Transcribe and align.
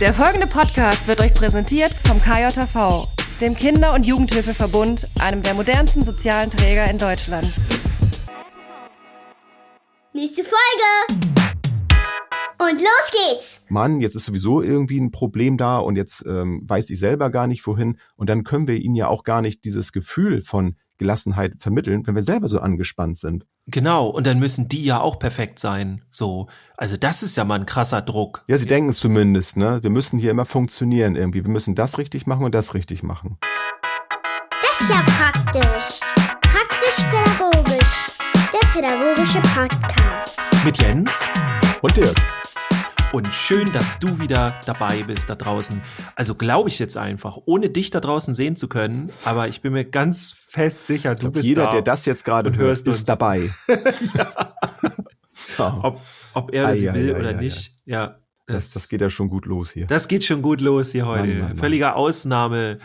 Der 0.00 0.14
folgende 0.14 0.46
Podcast 0.46 1.08
wird 1.08 1.18
euch 1.18 1.34
präsentiert 1.34 1.92
vom 1.92 2.20
KJV, 2.20 3.02
dem 3.40 3.56
Kinder- 3.56 3.94
und 3.94 4.06
Jugendhilfeverbund, 4.06 5.08
einem 5.20 5.42
der 5.42 5.54
modernsten 5.54 6.04
sozialen 6.04 6.48
Träger 6.52 6.88
in 6.88 6.98
Deutschland. 6.98 7.52
Nächste 10.12 10.44
Folge! 10.44 11.26
Und 12.60 12.80
los 12.80 13.10
geht's! 13.10 13.62
Mann, 13.70 14.00
jetzt 14.00 14.14
ist 14.14 14.26
sowieso 14.26 14.62
irgendwie 14.62 15.00
ein 15.00 15.10
Problem 15.10 15.56
da 15.56 15.78
und 15.78 15.96
jetzt 15.96 16.24
ähm, 16.26 16.62
weiß 16.64 16.90
ich 16.90 17.00
selber 17.00 17.30
gar 17.30 17.48
nicht 17.48 17.66
wohin. 17.66 17.98
Und 18.14 18.30
dann 18.30 18.44
können 18.44 18.68
wir 18.68 18.76
ihnen 18.76 18.94
ja 18.94 19.08
auch 19.08 19.24
gar 19.24 19.42
nicht 19.42 19.64
dieses 19.64 19.90
Gefühl 19.90 20.42
von 20.42 20.76
Gelassenheit 20.98 21.54
vermitteln, 21.60 22.06
wenn 22.06 22.14
wir 22.14 22.22
selber 22.22 22.48
so 22.48 22.60
angespannt 22.60 23.18
sind. 23.18 23.46
Genau, 23.66 24.08
und 24.08 24.26
dann 24.26 24.38
müssen 24.38 24.68
die 24.68 24.84
ja 24.84 25.00
auch 25.00 25.18
perfekt 25.18 25.58
sein. 25.58 26.02
So, 26.10 26.48
also 26.76 26.96
das 26.96 27.22
ist 27.22 27.36
ja 27.36 27.44
mal 27.44 27.58
ein 27.58 27.66
krasser 27.66 28.02
Druck. 28.02 28.44
Ja, 28.48 28.56
sie 28.56 28.66
denken 28.66 28.90
es 28.90 28.98
zumindest, 28.98 29.56
ne? 29.56 29.82
Wir 29.82 29.90
müssen 29.90 30.18
hier 30.18 30.30
immer 30.30 30.46
funktionieren 30.46 31.16
irgendwie. 31.16 31.44
Wir 31.44 31.50
müssen 31.50 31.74
das 31.74 31.98
richtig 31.98 32.26
machen 32.26 32.44
und 32.44 32.54
das 32.54 32.74
richtig 32.74 33.02
machen. 33.02 33.38
Das 34.62 34.80
ist 34.80 34.90
ja 34.90 35.02
praktisch. 35.02 36.00
Praktisch-pädagogisch. 36.42 38.06
Der 38.52 38.68
pädagogische 38.72 39.40
Podcast. 39.54 40.40
Mit 40.64 40.80
Jens. 40.80 41.28
Und 41.82 41.96
Dirk. 41.96 42.37
Und 43.10 43.28
schön, 43.28 43.72
dass 43.72 43.98
du 43.98 44.18
wieder 44.18 44.60
dabei 44.66 45.02
bist 45.02 45.30
da 45.30 45.34
draußen. 45.34 45.80
Also 46.14 46.34
glaube 46.34 46.68
ich 46.68 46.78
jetzt 46.78 46.98
einfach, 46.98 47.38
ohne 47.46 47.70
dich 47.70 47.88
da 47.88 48.00
draußen 48.00 48.34
sehen 48.34 48.54
zu 48.54 48.68
können, 48.68 49.10
aber 49.24 49.48
ich 49.48 49.62
bin 49.62 49.72
mir 49.72 49.86
ganz 49.86 50.32
fest 50.32 50.86
sicher, 50.86 51.14
du 51.14 51.22
glaub, 51.22 51.32
bist 51.32 51.48
jeder, 51.48 51.64
da. 51.64 51.70
der 51.72 51.82
das 51.82 52.04
jetzt 52.04 52.24
gerade 52.24 52.54
hört, 52.54 52.76
ist 52.76 52.86
uns. 52.86 53.04
dabei. 53.04 53.50
ja. 54.14 54.54
Oh, 55.58 55.72
ob, 55.82 56.00
ob 56.34 56.52
er 56.52 56.68
das 56.68 56.82
Ei, 56.82 56.90
ei, 56.90 56.94
will 56.94 57.14
ei, 57.14 57.18
oder 57.18 57.32
nicht. 57.32 57.72
Ja, 57.86 58.18
das, 58.46 58.72
das 58.72 58.90
geht 58.90 59.00
ja 59.00 59.08
schon 59.08 59.30
gut 59.30 59.46
los 59.46 59.70
hier. 59.70 59.86
Das 59.86 60.06
geht 60.06 60.24
schon 60.24 60.42
gut 60.42 60.60
los 60.60 60.92
hier 60.92 61.06
heute. 61.06 61.26
Mann, 61.28 61.38
Mann, 61.38 61.48
Mann. 61.48 61.56
Völlige 61.56 61.94
Ausnahme, 61.94 62.78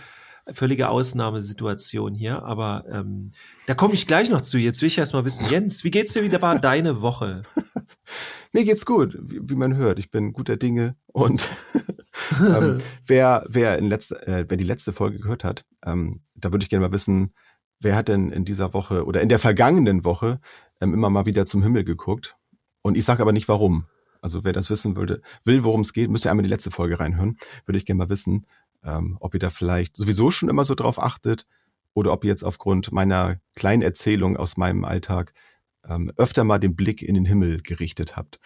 völlige 0.52 0.88
Ausnahmesituation 0.88 2.16
hier. 2.16 2.44
Aber 2.44 2.86
ähm, 2.90 3.32
da 3.66 3.76
komme 3.76 3.94
ich 3.94 4.08
gleich 4.08 4.30
noch 4.30 4.42
zu. 4.42 4.58
Jetzt 4.58 4.82
will 4.82 4.88
ich 4.88 4.98
erst 4.98 5.14
mal 5.14 5.26
wissen, 5.26 5.46
Jens, 5.50 5.84
wie 5.84 5.92
geht's 5.92 6.14
dir 6.14 6.24
wieder 6.24 6.42
war 6.42 6.58
deine 6.60 7.02
Woche? 7.02 7.44
Mir 8.56 8.66
geht's 8.66 8.86
gut, 8.86 9.18
wie, 9.20 9.42
wie 9.50 9.56
man 9.56 9.76
hört. 9.76 9.98
Ich 9.98 10.12
bin 10.12 10.32
guter 10.32 10.58
Dinge 10.58 10.96
und 11.08 11.50
ähm, 12.40 12.80
wer, 13.08 13.44
wer, 13.50 13.80
in 13.80 13.88
letzter, 13.88 14.28
äh, 14.28 14.46
wer 14.48 14.58
die 14.58 14.64
letzte 14.64 14.94
Folge 14.94 15.18
gehört 15.18 15.44
hat, 15.44 15.66
ähm, 15.84 16.22
da 16.36 16.52
würde 16.52 16.64
ich 16.64 16.70
gerne 16.70 16.86
mal 16.86 16.94
wissen, 16.94 17.34
wer 17.80 17.96
hat 17.96 18.10
denn 18.10 18.32
in 18.32 18.46
dieser 18.46 18.74
Woche 18.74 19.06
oder 19.06 19.22
in 19.22 19.30
der 19.30 19.40
vergangenen 19.40 20.06
Woche 20.06 20.40
ähm, 20.80 20.94
immer 20.94 21.10
mal 21.10 21.26
wieder 21.26 21.46
zum 21.46 21.64
Himmel 21.64 21.84
geguckt? 21.84 22.38
Und 22.84 22.96
ich 22.96 23.06
sage 23.06 23.24
aber 23.24 23.32
nicht 23.32 23.48
warum. 23.48 23.86
Also 24.22 24.44
wer 24.44 24.54
das 24.54 24.70
wissen 24.70 24.96
würde, 24.96 25.22
will, 25.44 25.64
worum 25.64 25.82
es 25.82 25.92
geht, 25.92 26.12
müsst 26.12 26.26
ihr 26.26 26.32
einmal 26.32 26.44
die 26.44 26.50
letzte 26.50 26.70
Folge 26.70 27.00
reinhören. 27.00 27.38
Würde 27.66 27.80
ich 27.80 27.88
gerne 27.88 27.98
mal 27.98 28.10
wissen, 28.10 28.46
ähm, 28.84 29.18
ob 29.20 29.34
ihr 29.34 29.40
da 29.40 29.50
vielleicht 29.50 29.98
sowieso 29.98 30.30
schon 30.30 30.50
immer 30.50 30.64
so 30.64 30.76
drauf 30.76 31.02
achtet 31.02 31.48
oder 31.96 32.14
ob 32.14 32.24
ihr 32.24 32.30
jetzt 32.30 32.44
aufgrund 32.44 32.92
meiner 32.92 33.38
kleinen 33.56 33.82
Erzählung 33.82 34.38
aus 34.38 34.58
meinem 34.58 34.86
Alltag 34.86 35.34
ähm, 35.88 36.12
öfter 36.18 36.44
mal 36.44 36.60
den 36.60 36.76
Blick 36.76 37.02
in 37.02 37.16
den 37.16 37.26
Himmel 37.26 37.62
gerichtet 37.62 38.16
habt. 38.16 38.40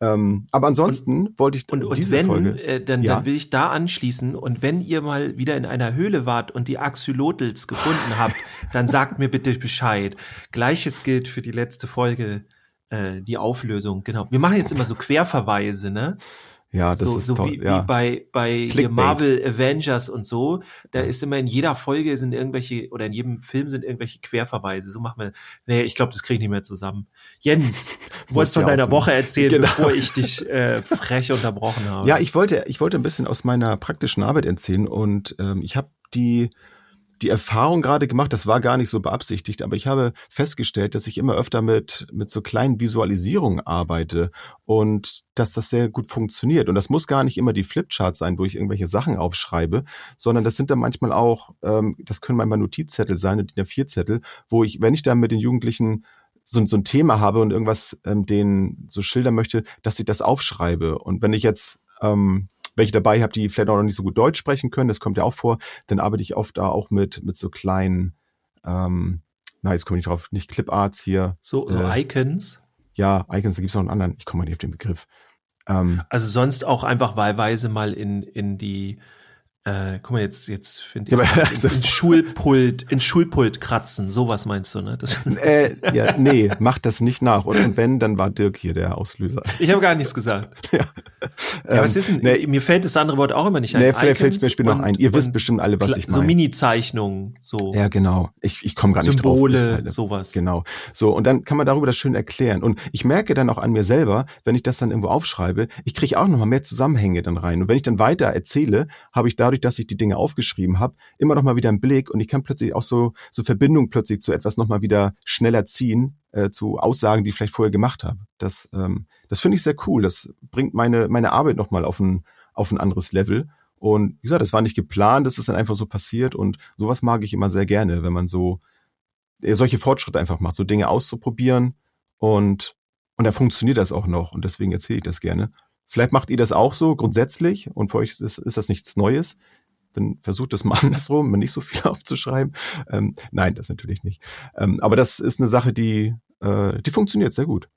Ähm, 0.00 0.46
aber 0.52 0.68
ansonsten 0.68 1.30
wollte 1.36 1.58
ich 1.58 1.70
Und, 1.72 1.84
und 1.84 1.98
diese 1.98 2.12
wenn, 2.12 2.26
Folge, 2.26 2.62
äh, 2.62 2.84
dann, 2.84 3.02
Ja. 3.02 3.16
dann 3.16 3.24
will 3.24 3.34
ich 3.34 3.50
da 3.50 3.70
anschließen. 3.70 4.34
Und 4.36 4.62
wenn 4.62 4.80
ihr 4.80 5.02
mal 5.02 5.36
wieder 5.36 5.56
in 5.56 5.66
einer 5.66 5.94
Höhle 5.94 6.26
wart 6.26 6.50
und 6.52 6.68
die 6.68 6.78
Axolotls 6.78 7.66
gefunden 7.66 7.98
habt, 8.18 8.36
dann 8.72 8.86
sagt 8.86 9.18
mir 9.18 9.28
bitte 9.28 9.52
Bescheid. 9.58 10.16
Gleiches 10.52 11.02
gilt 11.02 11.28
für 11.28 11.42
die 11.42 11.50
letzte 11.52 11.86
Folge, 11.86 12.44
äh, 12.90 13.22
die 13.22 13.38
Auflösung. 13.38 14.04
Genau. 14.04 14.26
Wir 14.30 14.38
machen 14.38 14.56
jetzt 14.56 14.72
immer 14.72 14.84
so 14.84 14.94
Querverweise, 14.94 15.90
ne? 15.90 16.16
Ja, 16.74 16.90
das 16.90 17.00
so 17.00 17.18
ist 17.18 17.26
so 17.26 17.34
toll, 17.36 17.52
wie, 17.52 17.64
ja. 17.64 17.82
wie 17.82 17.86
bei, 17.86 18.26
bei. 18.32 18.88
Marvel 18.90 19.40
Avengers 19.46 20.08
und 20.08 20.26
so. 20.26 20.60
Da 20.90 21.00
ist 21.00 21.22
immer 21.22 21.38
in 21.38 21.46
jeder 21.46 21.76
Folge 21.76 22.16
sind 22.16 22.34
irgendwelche, 22.34 22.88
oder 22.90 23.06
in 23.06 23.12
jedem 23.12 23.42
Film 23.42 23.68
sind 23.68 23.84
irgendwelche 23.84 24.18
Querverweise. 24.18 24.90
So 24.90 24.98
machen 24.98 25.20
wir. 25.20 25.32
Nee, 25.66 25.82
ich 25.82 25.94
glaube, 25.94 26.12
das 26.12 26.24
kriege 26.24 26.34
ich 26.34 26.40
nicht 26.40 26.50
mehr 26.50 26.64
zusammen. 26.64 27.06
Jens, 27.38 27.96
du 28.28 28.34
wolltest 28.34 28.54
von 28.56 28.66
deiner 28.66 28.90
Woche 28.90 29.12
erzählen, 29.12 29.52
Genau. 29.52 29.68
bevor 29.68 29.92
ich 29.92 30.12
dich 30.12 30.50
äh, 30.50 30.82
frech 30.82 31.30
unterbrochen 31.30 31.84
habe. 31.88 32.08
Ja, 32.08 32.18
ich 32.18 32.34
wollte, 32.34 32.64
ich 32.66 32.80
wollte 32.80 32.98
ein 32.98 33.04
bisschen 33.04 33.28
aus 33.28 33.44
meiner 33.44 33.76
praktischen 33.76 34.24
Arbeit 34.24 34.44
erzählen 34.46 34.88
und 34.88 35.36
ähm, 35.38 35.62
ich 35.62 35.76
habe 35.76 35.90
die 36.12 36.50
die 37.22 37.28
Erfahrung 37.28 37.82
gerade 37.82 38.06
gemacht, 38.06 38.32
das 38.32 38.46
war 38.46 38.60
gar 38.60 38.76
nicht 38.76 38.90
so 38.90 39.00
beabsichtigt, 39.00 39.62
aber 39.62 39.76
ich 39.76 39.86
habe 39.86 40.12
festgestellt, 40.28 40.94
dass 40.94 41.06
ich 41.06 41.18
immer 41.18 41.34
öfter 41.34 41.62
mit 41.62 42.06
mit 42.12 42.30
so 42.30 42.40
kleinen 42.42 42.80
Visualisierungen 42.80 43.60
arbeite 43.60 44.30
und 44.64 45.22
dass 45.34 45.52
das 45.52 45.70
sehr 45.70 45.88
gut 45.88 46.06
funktioniert. 46.06 46.68
Und 46.68 46.74
das 46.74 46.90
muss 46.90 47.06
gar 47.06 47.24
nicht 47.24 47.38
immer 47.38 47.52
die 47.52 47.64
Flipchart 47.64 48.16
sein, 48.16 48.38
wo 48.38 48.44
ich 48.44 48.56
irgendwelche 48.56 48.88
Sachen 48.88 49.16
aufschreibe, 49.16 49.84
sondern 50.16 50.44
das 50.44 50.56
sind 50.56 50.70
dann 50.70 50.78
manchmal 50.78 51.12
auch, 51.12 51.54
ähm, 51.62 51.96
das 51.98 52.20
können 52.20 52.36
manchmal 52.36 52.58
Notizzettel 52.58 53.18
sein, 53.18 53.38
DIN 53.38 53.64
A4-Zettel, 53.64 54.20
wo 54.48 54.64
ich, 54.64 54.80
wenn 54.80 54.94
ich 54.94 55.02
dann 55.02 55.18
mit 55.18 55.30
den 55.30 55.40
Jugendlichen 55.40 56.04
so, 56.44 56.64
so 56.66 56.76
ein 56.76 56.84
Thema 56.84 57.20
habe 57.20 57.40
und 57.40 57.50
irgendwas 57.50 57.98
ähm, 58.04 58.26
denen 58.26 58.86
so 58.90 59.02
schildern 59.02 59.34
möchte, 59.34 59.64
dass 59.82 59.98
ich 59.98 60.04
das 60.04 60.20
aufschreibe. 60.20 60.98
Und 60.98 61.22
wenn 61.22 61.32
ich 61.32 61.42
jetzt 61.42 61.80
ähm, 62.02 62.48
welche 62.76 62.92
dabei 62.92 63.22
habe, 63.22 63.32
die 63.32 63.48
vielleicht 63.48 63.68
auch 63.68 63.76
noch 63.76 63.82
nicht 63.82 63.96
so 63.96 64.02
gut 64.02 64.18
Deutsch 64.18 64.38
sprechen 64.38 64.70
können, 64.70 64.88
das 64.88 65.00
kommt 65.00 65.16
ja 65.16 65.24
auch 65.24 65.34
vor, 65.34 65.58
dann 65.86 66.00
arbeite 66.00 66.22
ich 66.22 66.36
oft 66.36 66.58
da 66.58 66.68
auch 66.68 66.90
mit, 66.90 67.22
mit 67.24 67.36
so 67.36 67.50
kleinen, 67.50 68.14
ähm, 68.64 69.22
na, 69.62 69.72
jetzt 69.72 69.86
komme 69.86 69.98
ich 69.98 70.04
drauf, 70.04 70.30
nicht 70.30 70.50
Cliparts 70.50 71.02
hier. 71.02 71.36
So, 71.40 71.68
Äh, 71.68 72.02
Icons. 72.02 72.62
Ja, 72.94 73.26
Icons, 73.32 73.56
da 73.56 73.60
gibt 73.60 73.70
es 73.70 73.74
noch 73.74 73.80
einen 73.80 73.90
anderen, 73.90 74.14
ich 74.18 74.24
komme 74.24 74.42
mal 74.42 74.44
nicht 74.44 74.54
auf 74.54 74.58
den 74.58 74.70
Begriff. 74.72 75.06
Ähm, 75.66 76.02
Also 76.10 76.28
sonst 76.28 76.64
auch 76.64 76.84
einfach 76.84 77.16
wahlweise 77.16 77.68
mal 77.68 77.92
in, 77.92 78.22
in 78.22 78.58
die, 78.58 78.98
äh, 79.66 79.98
guck 80.02 80.10
mal, 80.12 80.20
jetzt, 80.20 80.46
jetzt 80.48 80.82
finde 80.82 81.14
ich 81.14 81.20
aber- 81.20 81.50
ins, 81.50 81.64
ins 81.64 81.86
Schulpult, 81.88 82.82
ins 82.90 83.02
Schulpult 83.02 83.60
kratzen, 83.62 84.10
sowas 84.10 84.44
meinst 84.44 84.74
du, 84.74 84.82
ne? 84.82 84.98
Das, 84.98 85.18
äh, 85.42 85.74
ja, 85.94 86.16
nee, 86.18 86.50
macht 86.58 86.84
das 86.86 87.00
nicht 87.00 87.22
nach. 87.22 87.46
Und, 87.46 87.76
wenn, 87.76 87.98
dann 87.98 88.18
war 88.18 88.28
Dirk 88.30 88.58
hier 88.58 88.74
der 88.74 88.98
Auslöser. 88.98 89.42
ich 89.58 89.70
habe 89.70 89.80
gar 89.80 89.94
nichts 89.94 90.12
gesagt. 90.14 90.68
ja. 90.72 90.80
Ja, 91.68 91.82
was 91.82 91.96
ist 91.96 92.08
denn, 92.10 92.18
nee, 92.22 92.46
mir 92.46 92.60
fällt 92.60 92.84
das 92.84 92.96
andere 92.96 93.16
Wort 93.16 93.32
auch 93.32 93.46
immer 93.46 93.60
nicht 93.60 93.74
ein. 93.74 93.80
nee, 93.82 93.92
vielleicht 93.94 94.20
fällt 94.20 94.36
es 94.36 94.42
mir 94.42 94.50
später 94.50 94.74
noch 94.74 94.82
ein. 94.84 94.94
Ihr 94.96 95.14
wisst 95.14 95.32
bestimmt 95.32 95.60
alle, 95.60 95.80
was 95.80 95.96
ich 95.96 96.06
So 96.08 96.18
meine. 96.18 96.26
Mini-Zeichnungen, 96.26 97.34
so 97.40 97.72
Ja, 97.74 97.88
genau. 97.88 98.30
Ich, 98.42 98.64
ich 98.64 98.74
komme 98.74 98.92
gar 98.92 99.02
nicht 99.02 99.16
drauf. 99.24 99.34
Symbole, 99.36 99.74
halt- 99.76 99.90
sowas. 99.90 100.32
Genau. 100.32 100.64
So, 100.92 101.10
und 101.16 101.24
dann 101.24 101.44
kann 101.44 101.56
man 101.56 101.66
darüber 101.66 101.86
das 101.86 101.96
schön 101.96 102.14
erklären. 102.14 102.62
Und 102.62 102.78
ich 102.92 103.04
merke 103.04 103.32
dann 103.34 103.48
auch 103.48 103.58
an 103.58 103.72
mir 103.72 103.84
selber, 103.84 104.26
wenn 104.44 104.54
ich 104.54 104.62
das 104.62 104.78
dann 104.78 104.90
irgendwo 104.90 105.08
aufschreibe, 105.08 105.68
ich 105.84 105.94
kriege 105.94 106.18
auch 106.20 106.28
nochmal 106.28 106.46
mehr 106.46 106.62
Zusammenhänge 106.62 107.22
dann 107.22 107.38
rein. 107.38 107.62
Und 107.62 107.68
wenn 107.68 107.76
ich 107.76 107.82
dann 107.82 107.98
weiter 107.98 108.26
erzähle, 108.26 108.86
habe 109.12 109.28
ich 109.28 109.36
dadurch, 109.36 109.53
dass 109.60 109.78
ich 109.78 109.86
die 109.86 109.96
Dinge 109.96 110.16
aufgeschrieben 110.16 110.78
habe, 110.78 110.96
immer 111.18 111.34
nochmal 111.34 111.56
wieder 111.56 111.68
einen 111.68 111.80
Blick 111.80 112.10
und 112.10 112.20
ich 112.20 112.28
kann 112.28 112.42
plötzlich 112.42 112.74
auch 112.74 112.82
so, 112.82 113.12
so 113.30 113.42
Verbindung 113.42 113.90
plötzlich 113.90 114.20
zu 114.20 114.32
etwas 114.32 114.56
nochmal 114.56 114.82
wieder 114.82 115.14
schneller 115.24 115.64
ziehen, 115.66 116.18
äh, 116.32 116.50
zu 116.50 116.78
Aussagen, 116.78 117.24
die 117.24 117.30
ich 117.30 117.34
vielleicht 117.34 117.54
vorher 117.54 117.70
gemacht 117.70 118.04
habe. 118.04 118.20
Das, 118.38 118.68
ähm, 118.72 119.06
das 119.28 119.40
finde 119.40 119.56
ich 119.56 119.62
sehr 119.62 119.76
cool. 119.86 120.02
Das 120.02 120.32
bringt 120.42 120.74
meine, 120.74 121.08
meine 121.08 121.32
Arbeit 121.32 121.56
nochmal 121.56 121.84
auf 121.84 122.00
ein, 122.00 122.24
auf 122.52 122.70
ein 122.72 122.78
anderes 122.78 123.12
Level. 123.12 123.48
Und 123.76 124.16
wie 124.20 124.22
gesagt, 124.22 124.42
das 124.42 124.52
war 124.52 124.62
nicht 124.62 124.76
geplant, 124.76 125.26
das 125.26 125.38
ist 125.38 125.48
dann 125.48 125.56
einfach 125.56 125.74
so 125.74 125.86
passiert 125.86 126.34
und 126.34 126.56
sowas 126.76 127.02
mag 127.02 127.22
ich 127.22 127.32
immer 127.32 127.50
sehr 127.50 127.66
gerne, 127.66 128.02
wenn 128.02 128.12
man 128.12 128.26
so 128.26 128.60
äh, 129.42 129.54
solche 129.54 129.78
Fortschritte 129.78 130.18
einfach 130.18 130.40
macht, 130.40 130.54
so 130.54 130.64
Dinge 130.64 130.88
auszuprobieren 130.88 131.74
und 132.18 132.76
und 133.16 133.24
dann 133.24 133.32
funktioniert 133.32 133.78
das 133.78 133.92
auch 133.92 134.06
noch 134.06 134.32
und 134.32 134.44
deswegen 134.44 134.72
erzähle 134.72 134.96
ich 134.98 135.04
das 135.04 135.20
gerne. 135.20 135.52
Vielleicht 135.94 136.12
macht 136.12 136.28
ihr 136.28 136.36
das 136.36 136.50
auch 136.50 136.72
so 136.72 136.96
grundsätzlich 136.96 137.70
und 137.72 137.92
für 137.92 137.98
euch 137.98 138.18
ist, 138.20 138.38
ist 138.38 138.56
das 138.56 138.68
nichts 138.68 138.96
Neues. 138.96 139.36
Dann 139.92 140.18
versucht 140.22 140.52
das 140.52 140.64
mal 140.64 140.76
andersrum, 140.82 141.30
mal 141.30 141.36
nicht 141.36 141.52
so 141.52 141.60
viel 141.60 141.80
aufzuschreiben. 141.84 142.52
Ähm, 142.90 143.14
nein, 143.30 143.54
das 143.54 143.68
natürlich 143.68 144.02
nicht. 144.02 144.20
Ähm, 144.56 144.80
aber 144.80 144.96
das 144.96 145.20
ist 145.20 145.38
eine 145.38 145.46
Sache, 145.46 145.72
die 145.72 146.16
äh, 146.40 146.82
die 146.82 146.90
funktioniert 146.90 147.32
sehr 147.32 147.46
gut. 147.46 147.68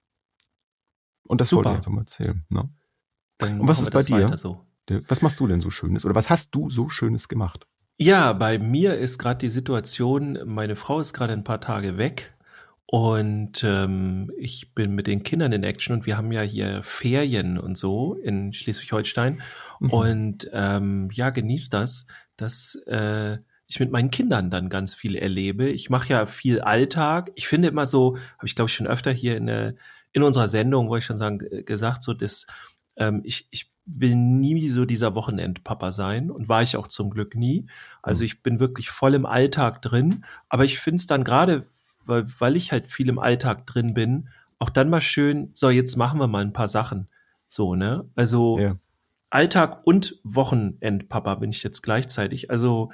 Und 1.27 1.41
das 1.41 1.53
wollte 1.53 1.69
Super. 1.69 1.73
ich 1.73 1.77
einfach 1.77 1.91
mal 1.91 2.01
erzählen. 2.01 2.43
Ne? 2.49 2.69
Und 3.43 3.67
was 3.67 3.81
ist 3.81 3.91
bei 3.91 4.01
dir? 4.01 4.35
So. 4.35 4.65
Was 5.07 5.21
machst 5.21 5.39
du 5.39 5.45
denn 5.45 5.61
so 5.61 5.69
Schönes 5.69 6.03
oder 6.03 6.15
was 6.15 6.31
hast 6.31 6.55
du 6.55 6.71
so 6.71 6.89
Schönes 6.89 7.27
gemacht? 7.27 7.67
Ja, 7.99 8.33
bei 8.33 8.57
mir 8.57 8.95
ist 8.95 9.19
gerade 9.19 9.37
die 9.37 9.49
Situation, 9.49 10.39
meine 10.43 10.75
Frau 10.75 10.99
ist 10.99 11.13
gerade 11.13 11.33
ein 11.33 11.43
paar 11.43 11.61
Tage 11.61 11.99
weg 11.99 12.33
und 12.89 13.63
ähm, 13.65 14.31
ich 14.37 14.73
bin 14.73 14.95
mit 14.95 15.07
den 15.07 15.23
Kindern 15.23 15.51
in 15.51 15.63
Action 15.63 15.93
und 15.93 16.05
wir 16.05 16.17
haben 16.17 16.31
ja 16.31 16.41
hier 16.41 16.81
Ferien 16.83 17.57
und 17.59 17.77
so 17.77 18.15
in 18.15 18.53
Schleswig-Holstein 18.53 19.41
Mhm. 19.79 19.89
und 19.91 20.49
ähm, 20.53 21.09
ja, 21.11 21.29
genießt 21.29 21.73
das, 21.73 22.07
dass 22.35 22.75
äh, 22.87 23.37
ich 23.67 23.79
mit 23.79 23.91
meinen 23.91 24.09
Kindern 24.09 24.49
dann 24.49 24.69
ganz 24.69 24.95
viel 24.95 25.15
erlebe. 25.15 25.69
Ich 25.69 25.89
mache 25.89 26.09
ja 26.13 26.25
viel 26.25 26.61
Alltag. 26.61 27.31
Ich 27.35 27.47
finde 27.47 27.67
immer 27.67 27.85
so, 27.85 28.17
habe 28.37 28.47
ich 28.47 28.55
glaube 28.55 28.69
ich 28.69 28.75
schon 28.75 28.87
öfter 28.87 29.11
hier 29.11 29.35
in, 29.37 29.47
der, 29.47 29.75
in 30.13 30.23
unserer 30.23 30.47
Sendung, 30.47 30.89
wo 30.89 30.95
ich 30.95 31.05
schon 31.05 31.17
sagen, 31.17 31.41
äh, 31.51 31.63
gesagt, 31.63 32.03
so 32.03 32.13
dass 32.13 32.47
ähm, 32.95 33.21
ich, 33.23 33.47
ich 33.51 33.71
will 33.85 34.15
nie 34.15 34.67
so 34.69 34.85
dieser 34.85 35.15
Wochenendpapa 35.15 35.91
sein 35.91 36.31
und 36.31 36.49
war 36.49 36.61
ich 36.61 36.75
auch 36.75 36.87
zum 36.87 37.09
Glück 37.09 37.35
nie. 37.35 37.67
Also 38.01 38.23
ich 38.23 38.43
bin 38.43 38.59
wirklich 38.59 38.89
voll 38.89 39.13
im 39.13 39.25
Alltag 39.25 39.81
drin, 39.81 40.25
aber 40.49 40.65
ich 40.65 40.79
finde 40.79 40.97
es 40.97 41.07
dann 41.07 41.23
gerade, 41.23 41.67
weil, 42.07 42.25
weil 42.39 42.55
ich 42.55 42.71
halt 42.71 42.87
viel 42.87 43.09
im 43.09 43.19
Alltag 43.19 43.65
drin 43.65 43.93
bin, 43.93 44.29
auch 44.59 44.69
dann 44.69 44.89
mal 44.89 45.01
schön, 45.01 45.49
so 45.53 45.69
jetzt 45.69 45.95
machen 45.97 46.19
wir 46.19 46.27
mal 46.27 46.43
ein 46.43 46.53
paar 46.53 46.67
Sachen. 46.67 47.07
So, 47.47 47.75
ne? 47.75 48.05
Also 48.15 48.57
Ja. 48.59 48.75
Alltag 49.29 49.85
und 49.85 50.19
Wochenendpapa 50.23 51.35
bin 51.35 51.49
ich 51.49 51.61
jetzt 51.63 51.81
gleichzeitig. 51.83 52.49
Also 52.49 52.91